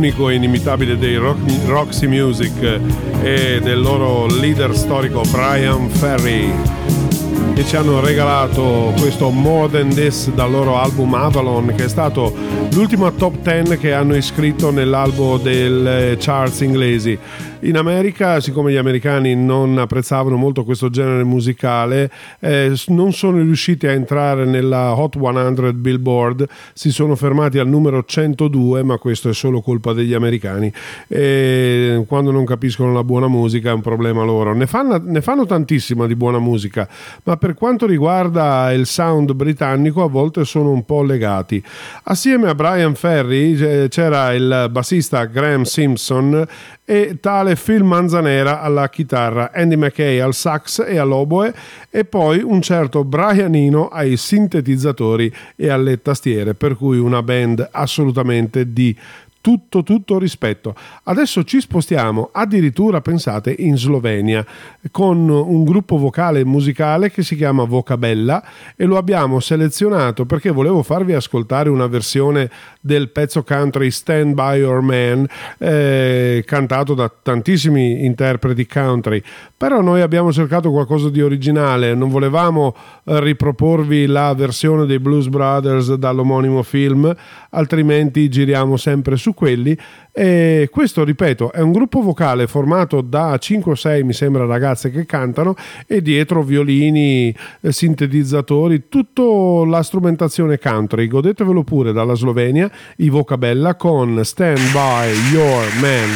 Unico 0.10 0.30
e 0.30 0.36
inimitabile 0.36 0.98
dei 0.98 1.16
Rock- 1.18 1.66
Roxy 1.66 2.08
Music 2.08 2.80
e 3.22 3.60
del 3.62 3.80
loro 3.80 4.26
leader 4.26 4.76
storico 4.76 5.22
Brian 5.30 5.88
Ferry 5.90 6.52
che 7.54 7.64
ci 7.66 7.76
hanno 7.76 8.00
regalato 8.00 8.94
questo 9.00 9.30
More 9.30 9.70
Than 9.70 9.90
This 9.90 10.32
dal 10.32 10.50
loro 10.50 10.78
album 10.78 11.14
Avalon 11.14 11.74
che 11.76 11.86
è 11.86 11.88
stato 11.88 12.34
l'ultima 12.72 13.12
top 13.12 13.38
10 13.42 13.78
che 13.78 13.94
hanno 13.94 14.16
iscritto 14.16 14.72
nell'albo 14.72 15.38
delle 15.38 16.18
charts 16.20 16.62
inglesi. 16.62 17.18
In 17.62 17.76
America, 17.76 18.40
siccome 18.40 18.72
gli 18.72 18.78
americani 18.78 19.36
non 19.36 19.78
apprezzavano 19.78 20.38
molto 20.38 20.64
questo 20.64 20.90
genere 20.90 21.26
musicale, 21.26 22.10
eh, 22.40 22.74
non 22.88 23.12
sono 23.12 23.40
riusciti 23.40 23.86
a 23.86 23.92
entrare 23.92 24.46
nella 24.46 24.98
Hot 24.98 25.18
100 25.20 25.74
Billboard, 25.74 26.48
si 26.74 26.90
sono 26.90 27.18
fermati 27.18 27.60
al 27.60 27.68
numero 27.68 28.06
102, 28.06 28.84
ma 28.84 28.98
questo 28.98 29.28
è 29.28 29.34
solo 29.34 29.60
colpa 29.60 29.92
degli 29.92 30.14
americani. 30.14 30.72
E 31.10 32.02
quando 32.08 32.32
non 32.32 32.46
capiscono 32.46 32.94
la 32.94 33.04
buona 33.04 33.28
musica 33.28 33.72
è 33.72 33.74
un 33.74 33.82
problema 33.82 34.24
loro. 34.24 34.54
Ne 34.54 34.66
fanno, 34.66 35.02
ne 35.04 35.22
fanno 35.22 35.46
tantissima 35.46 36.08
di 36.08 36.16
buona 36.16 36.40
musica, 36.40 36.88
ma 37.24 37.36
per 37.36 37.50
per 37.50 37.58
quanto 37.58 37.88
riguarda 37.88 38.72
il 38.74 38.86
sound 38.86 39.34
britannico 39.34 40.04
a 40.04 40.08
volte 40.08 40.46
sono 40.46 40.70
un 40.70 40.86
po' 40.86 41.02
legati. 41.02 41.64
Assieme 42.04 42.48
a 42.48 42.54
Brian 42.54 42.94
Ferry 42.94 43.60
eh, 43.60 43.88
c'era 43.90 44.34
il 44.34 44.68
bassista 44.70 45.26
Graham 45.26 45.64
Simpson 45.64 46.46
e 46.90 47.18
tale 47.20 47.56
Phil 47.56 47.84
Manzanera 47.84 48.62
alla 48.62 48.90
chitarra, 48.90 49.52
Andy 49.54 49.76
McKay 49.76 50.18
al 50.18 50.34
sax 50.34 50.84
e 50.88 50.98
all'oboe 50.98 51.54
e 51.92 52.04
poi 52.04 52.42
un 52.42 52.64
certo 52.64 53.04
Brian 53.04 53.54
Eno 53.54 53.90
ai 53.90 54.18
sintetizzatori 54.18 55.32
e 55.56 55.70
alle 55.70 56.02
tastiere, 56.02 56.56
per 56.56 56.76
cui 56.76 56.98
una 56.98 57.22
band 57.22 57.70
assolutamente 57.72 58.74
di 58.74 58.98
tutto 59.42 59.84
tutto 59.84 60.20
rispetto. 60.20 60.76
Adesso 61.04 61.44
ci 61.44 61.62
spostiamo 61.62 62.30
addirittura 62.32 63.02
pensate 63.02 63.56
in 63.58 63.78
Slovenia 63.78 64.46
con 64.92 65.30
un 65.30 65.64
gruppo 65.64 65.98
vocale 65.98 66.44
musicale 66.44 67.12
che 67.12 67.24
si 67.24 67.36
chiama 67.36 67.64
Vocabella 67.64 68.44
e 68.76 68.86
lo 68.86 68.98
abbiamo 68.98 69.40
selezionato 69.40 70.26
perché 70.26 70.52
volevo 70.52 70.84
farvi 70.84 71.14
ascoltare 71.14 71.70
una 71.70 71.88
versione 71.88 72.50
del 72.80 73.10
pezzo 73.10 73.44
country 73.44 73.92
Stand 73.92 74.34
By 74.34 74.60
Your 74.60 74.82
Man 74.82 75.28
eh, 75.58 76.44
cantato 76.46 76.94
da 76.94 77.12
tantissimi 77.22 78.06
interpreti 78.06 78.66
country 78.66 79.22
però 79.56 79.82
noi 79.82 80.02
abbiamo 80.02 80.32
cercato 80.32 80.72
qualcosa 80.72 81.10
di 81.10 81.22
originale 81.22 81.94
non 81.94 82.10
volevamo 82.10 82.74
eh, 83.04 83.20
riproporvi 83.20 84.06
la 84.06 84.34
versione 84.34 84.86
dei 84.86 85.00
Blues 85.00 85.28
Brothers 85.28 85.94
dall'omonimo 85.96 86.64
film 86.64 87.14
altrimenti 87.50 88.30
giriamo 88.30 88.78
sempre 88.78 89.18
su 89.18 89.29
quelli. 89.34 89.78
E 90.12 90.70
questo 90.72 91.04
ripeto 91.04 91.52
è 91.52 91.62
un 91.62 91.72
gruppo 91.72 92.02
vocale 92.02 92.48
formato 92.48 93.02
da 93.02 93.38
5 93.38 93.72
o 93.72 93.76
6 93.76 94.04
mi 94.04 94.14
sembra 94.14 94.46
ragazze 94.46 94.90
che 94.92 95.06
cantano 95.06 95.56
e 95.88 96.02
dietro 96.02 96.44
violini 96.44 97.34
eh, 97.62 97.72
sintetizzatori 97.72 98.90
tutta 98.90 99.22
la 99.66 99.82
strumentazione 99.84 100.60
country. 100.60 101.08
Godetevelo 101.08 101.64
pure 101.64 101.94
dalla 101.94 102.16
Slovenia 102.16 102.70
i 102.98 103.10
Vocabella 103.10 103.76
con 103.76 104.24
Stand 104.24 104.72
By 104.72 105.32
Your 105.32 105.66
Man 105.80 106.10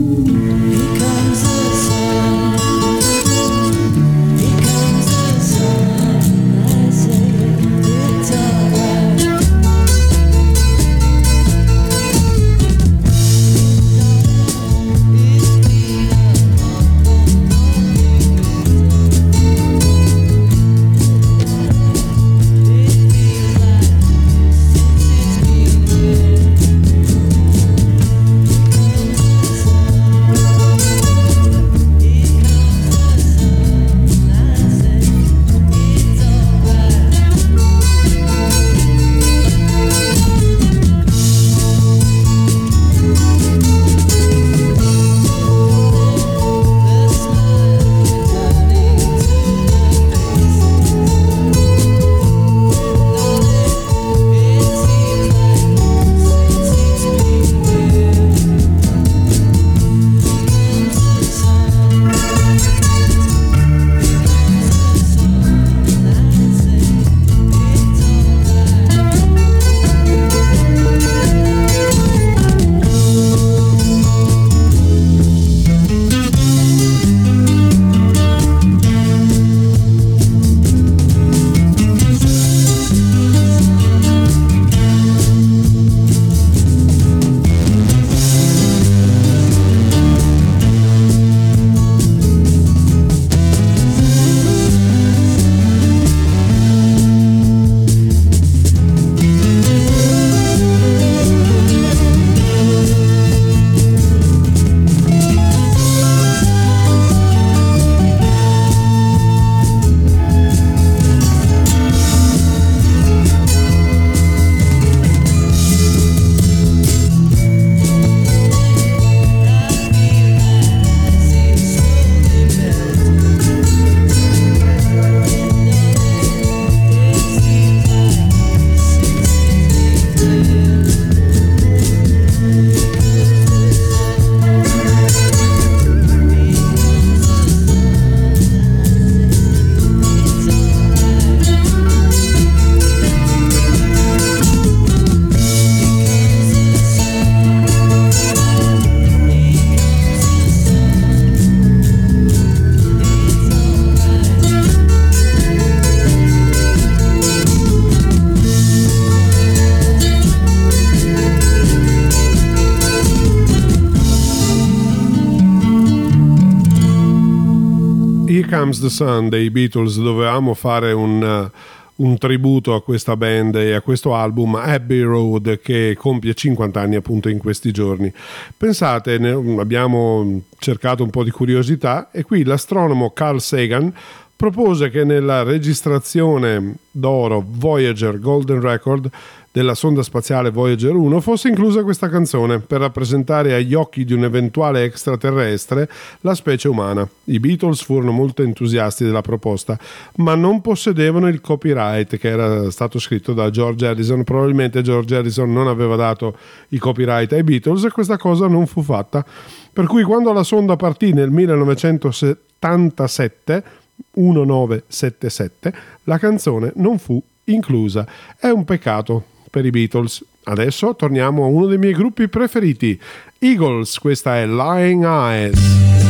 the 168.87 168.93
Sun 168.93 169.29
dei 169.29 169.49
Beatles 169.49 169.99
dovevamo 169.99 170.53
fare 170.53 170.93
un, 170.93 171.21
uh, 171.21 172.03
un 172.03 172.17
tributo 172.17 172.73
a 172.73 172.81
questa 172.81 173.17
band 173.17 173.55
e 173.55 173.73
a 173.73 173.81
questo 173.81 174.15
album 174.15 174.55
Abbey 174.55 175.01
Road 175.01 175.59
che 175.59 175.95
compie 175.97 176.33
50 176.33 176.79
anni 176.79 176.95
appunto 176.95 177.29
in 177.29 177.37
questi 177.37 177.71
giorni. 177.71 178.11
Pensate, 178.55 179.15
abbiamo 179.59 180.41
cercato 180.57 181.03
un 181.03 181.09
po' 181.09 181.23
di 181.23 181.31
curiosità 181.31 182.09
e 182.11 182.23
qui 182.23 182.43
l'astronomo 182.43 183.11
Carl 183.11 183.41
Sagan 183.41 183.93
propose 184.35 184.89
che 184.89 185.03
nella 185.03 185.43
registrazione 185.43 186.75
d'oro 186.91 187.43
Voyager 187.45 188.19
Golden 188.19 188.61
Record 188.61 189.09
della 189.57 189.73
sonda 189.73 190.03
spaziale 190.03 190.51
Voyager 190.51 190.93
1 190.93 191.19
fosse 191.19 191.47
inclusa 191.47 191.81
questa 191.81 192.09
canzone 192.09 192.59
per 192.59 192.79
rappresentare 192.79 193.55
agli 193.55 193.73
occhi 193.73 194.05
di 194.05 194.13
un 194.13 194.23
eventuale 194.23 194.83
extraterrestre 194.83 195.89
la 196.21 196.35
specie 196.35 196.67
umana. 196.67 197.09
I 197.23 197.39
Beatles 197.39 197.81
furono 197.81 198.11
molto 198.11 198.43
entusiasti 198.43 199.03
della 199.03 199.21
proposta, 199.21 199.75
ma 200.17 200.35
non 200.35 200.61
possedevano 200.61 201.27
il 201.27 201.41
copyright 201.41 202.17
che 202.17 202.27
era 202.27 202.69
stato 202.69 202.99
scritto 202.99 203.33
da 203.33 203.49
George 203.49 203.87
Harrison. 203.87 204.23
Probabilmente 204.23 204.83
George 204.83 205.15
Harrison 205.15 205.51
non 205.51 205.67
aveva 205.67 205.95
dato 205.95 206.37
i 206.69 206.77
copyright 206.77 207.33
ai 207.33 207.41
Beatles 207.41 207.85
e 207.85 207.89
questa 207.89 208.17
cosa 208.17 208.45
non 208.45 208.67
fu 208.67 208.83
fatta. 208.83 209.25
Per 209.73 209.87
cui 209.87 210.03
quando 210.03 210.31
la 210.33 210.43
sonda 210.43 210.75
partì 210.75 211.13
nel 211.13 211.31
1977 211.31 213.63
1977 214.11 215.73
la 216.03 216.19
canzone 216.19 216.73
non 216.75 216.99
fu 216.99 217.19
inclusa. 217.45 218.05
È 218.37 218.49
un 218.49 218.63
peccato 218.63 219.33
per 219.49 219.65
i 219.65 219.69
Beatles. 219.69 220.23
Adesso 220.43 220.95
torniamo 220.95 221.43
a 221.43 221.47
uno 221.47 221.65
dei 221.65 221.77
miei 221.77 221.93
gruppi 221.93 222.27
preferiti, 222.27 222.99
Eagles, 223.39 223.97
questa 223.99 224.37
è 224.37 224.47
Lying 224.47 225.03
Eyes. 225.03 226.06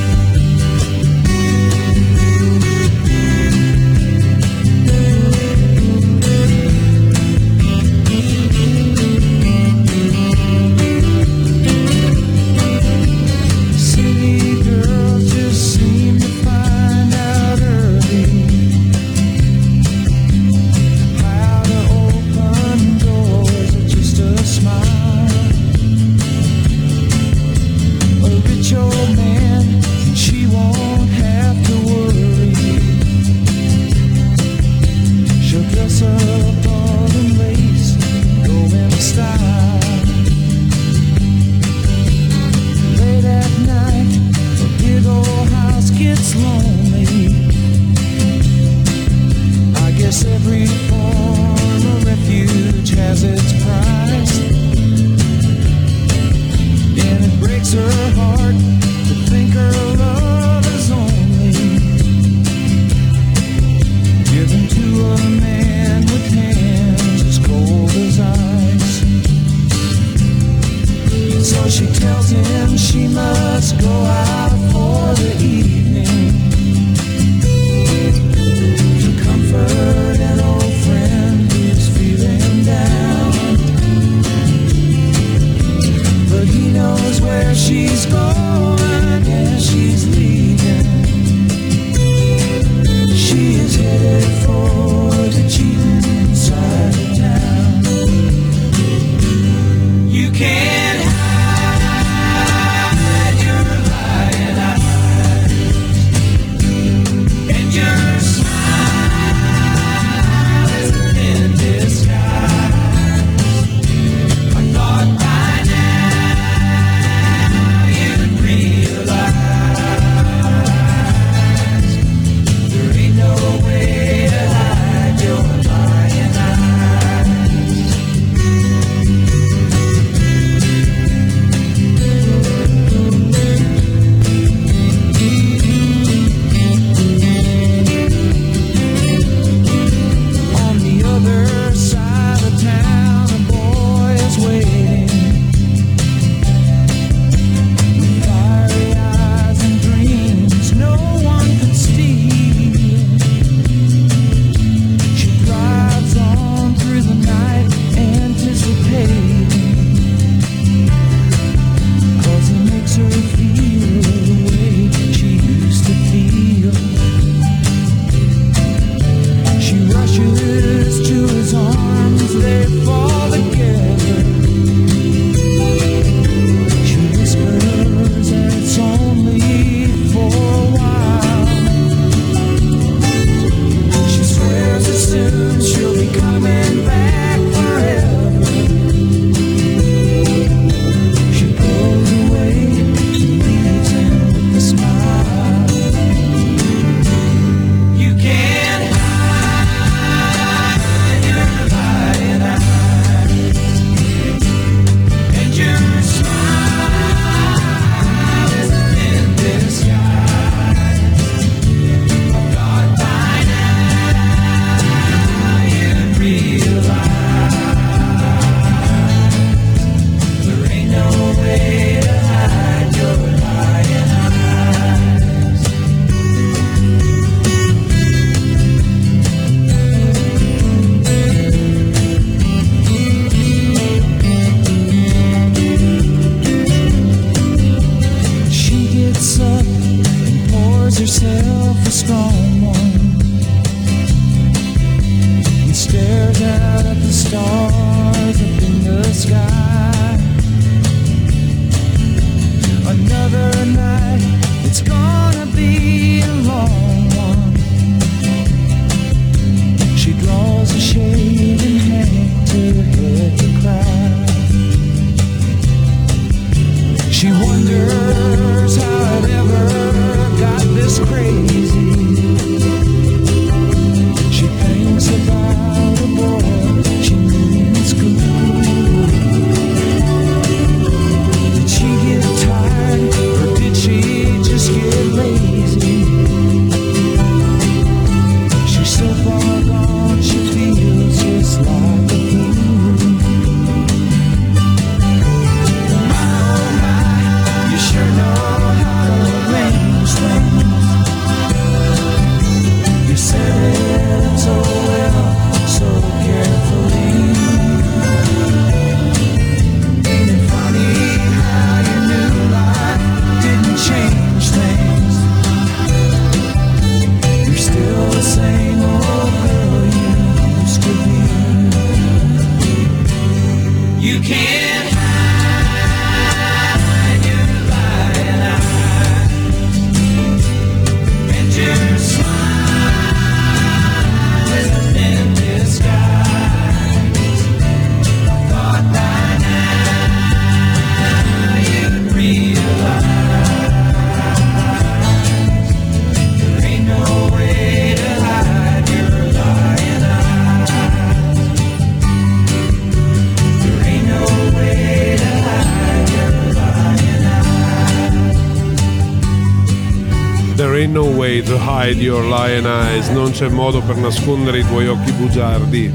Hide 361.68 362.01
your 362.01 362.24
lion 362.24 362.65
eyes, 362.65 363.09
non 363.09 363.32
c'è 363.32 363.49
modo 363.49 363.82
per 363.82 363.97
nascondere 363.97 364.59
i 364.59 364.65
tuoi 364.65 364.88
occhi 364.88 365.11
bugiardi. 365.11 365.91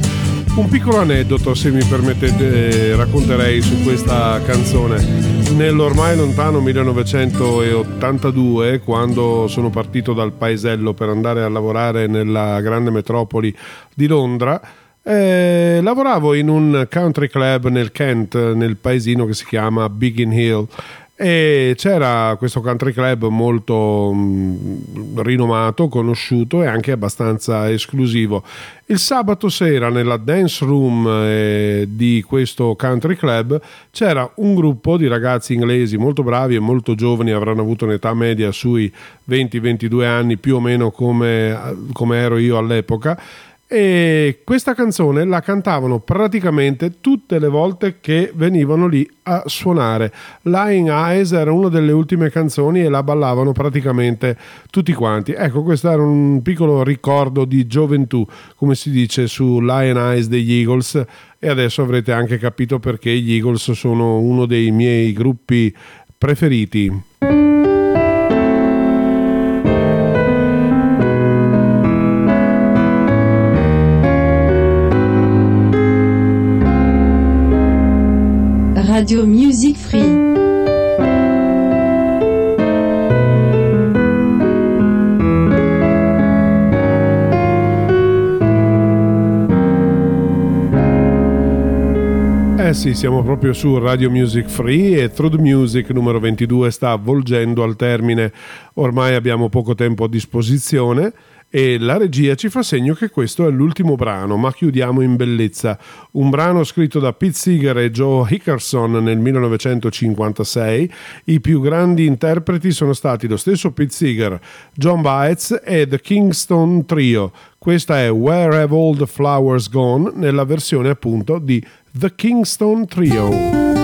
Un 0.54 0.68
piccolo 0.68 0.98
aneddoto, 0.98 1.54
se 1.54 1.70
mi 1.70 1.82
permettete, 1.82 2.90
eh, 2.90 2.94
racconterei 2.94 3.62
su 3.62 3.82
questa 3.82 4.38
canzone. 4.44 5.02
Nell'ormai 5.56 6.14
lontano 6.14 6.60
1982, 6.60 8.80
quando 8.80 9.48
sono 9.48 9.70
partito 9.70 10.12
dal 10.12 10.32
paesello 10.32 10.92
per 10.92 11.08
andare 11.08 11.42
a 11.42 11.48
lavorare 11.48 12.06
nella 12.06 12.60
grande 12.60 12.90
metropoli 12.90 13.56
di 13.94 14.06
Londra, 14.06 14.60
eh, 15.04 15.80
lavoravo 15.82 16.34
in 16.34 16.48
un 16.48 16.86
country 16.88 17.28
club 17.28 17.66
nel 17.68 17.90
Kent, 17.90 18.52
nel 18.52 18.76
paesino 18.76 19.26
che 19.26 19.34
si 19.34 19.44
chiama 19.46 19.88
Biggin 19.88 20.32
Hill. 20.32 20.68
E 21.24 21.74
c'era 21.76 22.34
questo 22.36 22.60
country 22.60 22.92
club 22.92 23.28
molto 23.28 24.10
mm, 24.12 25.18
rinomato, 25.18 25.86
conosciuto 25.86 26.64
e 26.64 26.66
anche 26.66 26.90
abbastanza 26.90 27.70
esclusivo. 27.70 28.42
Il 28.86 28.98
sabato 28.98 29.48
sera 29.48 29.88
nella 29.88 30.16
dance 30.16 30.64
room 30.64 31.06
eh, 31.06 31.86
di 31.88 32.24
questo 32.26 32.74
country 32.74 33.14
club 33.14 33.60
c'era 33.92 34.28
un 34.38 34.56
gruppo 34.56 34.96
di 34.96 35.06
ragazzi 35.06 35.54
inglesi 35.54 35.96
molto 35.96 36.24
bravi 36.24 36.56
e 36.56 36.58
molto 36.58 36.96
giovani, 36.96 37.30
avranno 37.30 37.60
avuto 37.60 37.84
un'età 37.84 38.12
media 38.14 38.50
sui 38.50 38.92
20-22 39.30 40.04
anni 40.04 40.38
più 40.38 40.56
o 40.56 40.60
meno 40.60 40.90
come, 40.90 41.56
come 41.92 42.16
ero 42.16 42.36
io 42.36 42.58
all'epoca 42.58 43.16
e 43.74 44.40
questa 44.44 44.74
canzone 44.74 45.24
la 45.24 45.40
cantavano 45.40 46.00
praticamente 46.00 47.00
tutte 47.00 47.38
le 47.38 47.48
volte 47.48 48.00
che 48.02 48.30
venivano 48.34 48.86
lì 48.86 49.08
a 49.22 49.44
suonare. 49.46 50.12
Lying 50.42 50.90
Eyes 50.90 51.32
era 51.32 51.52
una 51.52 51.70
delle 51.70 51.92
ultime 51.92 52.28
canzoni 52.28 52.82
e 52.82 52.90
la 52.90 53.02
ballavano 53.02 53.52
praticamente 53.52 54.36
tutti 54.70 54.92
quanti. 54.92 55.32
Ecco, 55.32 55.62
questo 55.62 55.88
era 55.88 56.02
un 56.02 56.42
piccolo 56.42 56.82
ricordo 56.82 57.46
di 57.46 57.66
gioventù, 57.66 58.26
come 58.56 58.74
si 58.74 58.90
dice 58.90 59.26
su 59.26 59.60
Lion 59.60 59.96
Eyes 59.96 60.28
degli 60.28 60.52
Eagles 60.52 61.02
e 61.38 61.48
adesso 61.48 61.80
avrete 61.80 62.12
anche 62.12 62.36
capito 62.36 62.78
perché 62.78 63.10
gli 63.16 63.32
Eagles 63.32 63.72
sono 63.72 64.18
uno 64.18 64.44
dei 64.44 64.70
miei 64.70 65.14
gruppi 65.14 65.74
preferiti. 66.18 67.71
Music 79.20 79.76
Free. 79.76 80.01
Eh 92.72 92.74
sì, 92.74 92.94
siamo 92.94 93.22
proprio 93.22 93.52
su 93.52 93.76
Radio 93.76 94.10
Music 94.10 94.48
Free 94.48 95.02
e 95.02 95.10
Through 95.10 95.36
the 95.36 95.42
Music 95.42 95.90
numero 95.90 96.18
22 96.18 96.70
sta 96.70 96.92
avvolgendo 96.92 97.62
al 97.62 97.76
termine. 97.76 98.32
Ormai 98.76 99.14
abbiamo 99.14 99.50
poco 99.50 99.74
tempo 99.74 100.04
a 100.04 100.08
disposizione 100.08 101.12
e 101.50 101.78
la 101.78 101.98
regia 101.98 102.34
ci 102.34 102.48
fa 102.48 102.62
segno 102.62 102.94
che 102.94 103.10
questo 103.10 103.46
è 103.46 103.50
l'ultimo 103.50 103.94
brano, 103.94 104.38
ma 104.38 104.50
chiudiamo 104.50 105.02
in 105.02 105.16
bellezza. 105.16 105.78
Un 106.12 106.30
brano 106.30 106.64
scritto 106.64 106.98
da 106.98 107.12
Pete 107.12 107.34
Seeger 107.34 107.76
e 107.76 107.90
Joe 107.90 108.26
Hickerson 108.30 108.92
nel 109.04 109.18
1956. 109.18 110.90
I 111.24 111.40
più 111.40 111.60
grandi 111.60 112.06
interpreti 112.06 112.70
sono 112.70 112.94
stati 112.94 113.28
lo 113.28 113.36
stesso 113.36 113.72
Pete 113.72 113.92
Seeger, 113.92 114.40
John 114.72 115.02
Baez 115.02 115.60
e 115.62 115.86
The 115.86 116.00
Kingston 116.00 116.86
Trio. 116.86 117.32
Questa 117.58 118.00
è 118.00 118.10
Where 118.10 118.62
Have 118.62 118.74
All 118.74 118.96
the 118.96 119.06
Flowers 119.06 119.68
Gone 119.68 120.10
nella 120.14 120.44
versione 120.44 120.88
appunto 120.88 121.38
di 121.38 121.62
The 121.94 122.08
Kingston 122.08 122.86
Trio. 122.86 123.81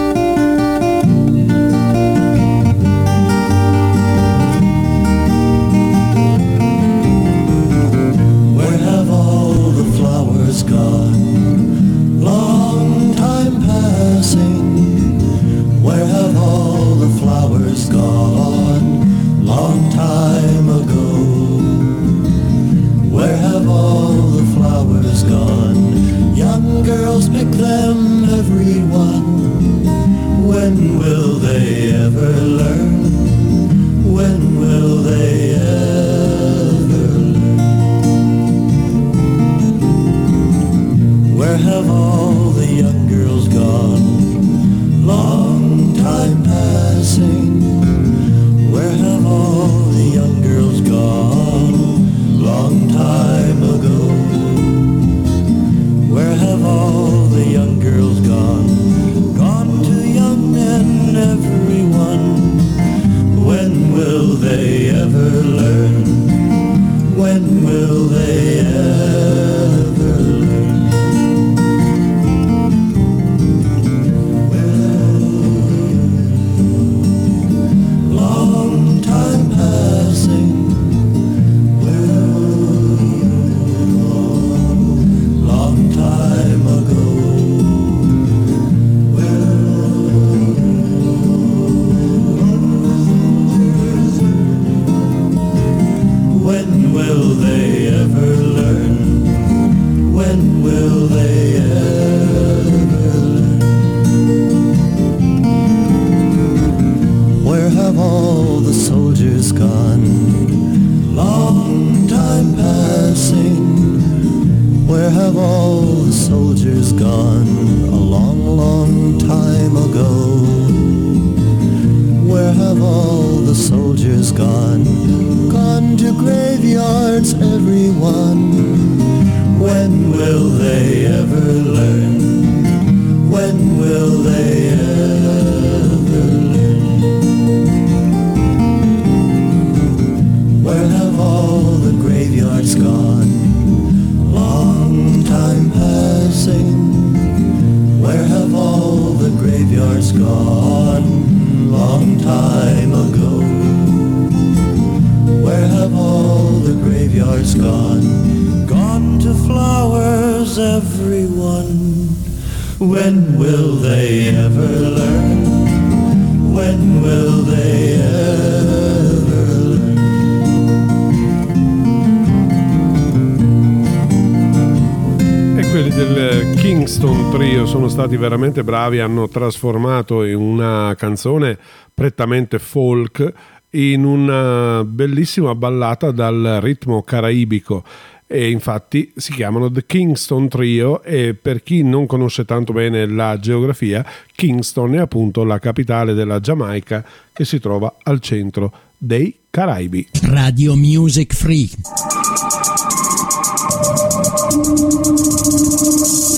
Stati 178.08 178.16
veramente 178.22 178.64
bravi, 178.64 179.00
hanno 179.00 179.28
trasformato 179.28 180.24
in 180.24 180.36
una 180.36 180.94
canzone 180.96 181.58
prettamente 181.92 182.58
folk 182.58 183.32
in 183.72 184.04
una 184.04 184.82
bellissima 184.82 185.54
ballata 185.54 186.10
dal 186.10 186.58
ritmo 186.62 187.02
caraibico 187.02 187.84
e 188.26 188.48
infatti 188.48 189.12
si 189.14 189.34
chiamano 189.34 189.70
The 189.70 189.84
Kingston 189.84 190.48
Trio 190.48 191.02
e 191.02 191.34
per 191.34 191.62
chi 191.62 191.82
non 191.82 192.06
conosce 192.06 192.46
tanto 192.46 192.72
bene 192.72 193.06
la 193.06 193.38
geografia, 193.38 194.02
Kingston 194.34 194.94
è 194.94 194.98
appunto 195.00 195.44
la 195.44 195.58
capitale 195.58 196.14
della 196.14 196.40
Giamaica 196.40 197.04
che 197.30 197.44
si 197.44 197.60
trova 197.60 197.94
al 198.04 198.20
centro 198.20 198.72
dei 198.96 199.36
Caraibi. 199.50 200.08
Radio 200.22 200.74
Music 200.76 201.34
Free. 201.34 201.68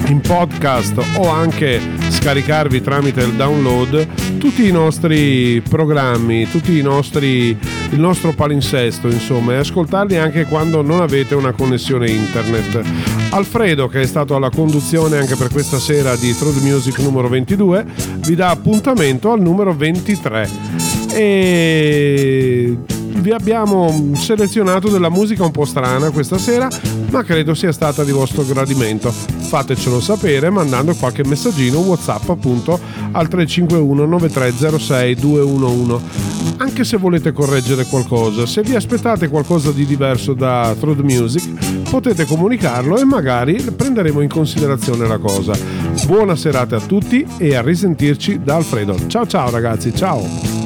in 0.09 0.21
podcast 0.21 1.03
o 1.17 1.31
anche 1.31 1.81
scaricarvi 2.09 2.83
tramite 2.83 3.23
il 3.23 3.33
download 3.33 4.28
tutti 4.39 4.67
i 4.67 4.73
nostri 4.73 5.61
programmi, 5.69 6.49
tutti 6.49 6.79
i 6.79 6.83
nostri 6.83 7.57
il 7.91 8.01
nostro 8.01 8.33
palinsesto, 8.33 9.09
insomma, 9.09 9.55
e 9.55 9.57
ascoltarli 9.57 10.17
anche 10.17 10.45
quando 10.45 10.83
non 10.83 11.01
avete 11.01 11.35
una 11.35 11.53
connessione 11.53 12.11
internet. 12.11 12.83
Alfredo, 13.31 13.89
che 13.89 14.03
è 14.03 14.07
stato 14.07 14.35
alla 14.35 14.51
conduzione 14.51 15.19
anche 15.19 15.37
per 15.37 15.51
questa 15.51 15.79
sera 15.79 16.15
di 16.17 16.37
Truth 16.37 16.61
Music 16.61 16.99
numero 16.99 17.29
22, 17.29 17.87
vi 18.27 18.35
dà 18.35 18.51
appuntamento 18.51 19.33
al 19.33 19.41
numero 19.41 19.75
23. 19.75 20.49
E 21.15 22.77
vi 23.21 23.33
abbiamo 23.33 24.13
selezionato 24.15 24.89
della 24.89 25.09
musica 25.09 25.45
un 25.45 25.51
po' 25.51 25.65
strana 25.65 26.11
questa 26.11 26.39
sera, 26.39 26.69
ma 27.11 27.23
credo 27.23 27.55
sia 27.55 27.73
stata 27.73 28.05
di 28.05 28.13
vostro 28.13 28.45
gradimento. 28.45 29.11
Fatecelo 29.11 30.01
sapere 30.01 30.51
mandando 30.51 30.95
qualche 30.95 31.25
messaggino 31.25 31.79
WhatsApp 31.79 32.29
appunto 32.29 32.79
al 33.13 33.29
351 33.29 34.07
9306 34.07 35.15
211. 35.15 36.05
Anche 36.59 36.85
se 36.85 36.97
volete 36.97 37.33
correggere 37.33 37.85
qualcosa, 37.85 38.47
se 38.47 38.63
vi 38.63 38.75
aspettate 38.75 39.29
qualcosa 39.29 39.71
di 39.71 39.87
diverso 39.87 40.35
da 40.35 40.75
Through 40.79 40.97
the 40.97 41.03
Music, 41.03 41.89
potete 41.89 42.25
comunicarlo 42.25 42.99
e 42.99 43.05
magari 43.05 43.55
prenderemo 43.55 44.21
in 44.21 44.29
considerazione 44.29 45.07
la 45.07 45.19
cosa. 45.19 45.53
Buona 46.07 46.37
serata 46.37 46.77
a 46.77 46.81
tutti 46.81 47.27
e 47.39 47.55
a 47.55 47.63
risentirci 47.63 48.41
da 48.43 48.57
Alfredo. 48.57 48.97
Ciao 49.09 49.27
ciao 49.27 49.51
ragazzi, 49.51 49.95
ciao! 49.95 50.58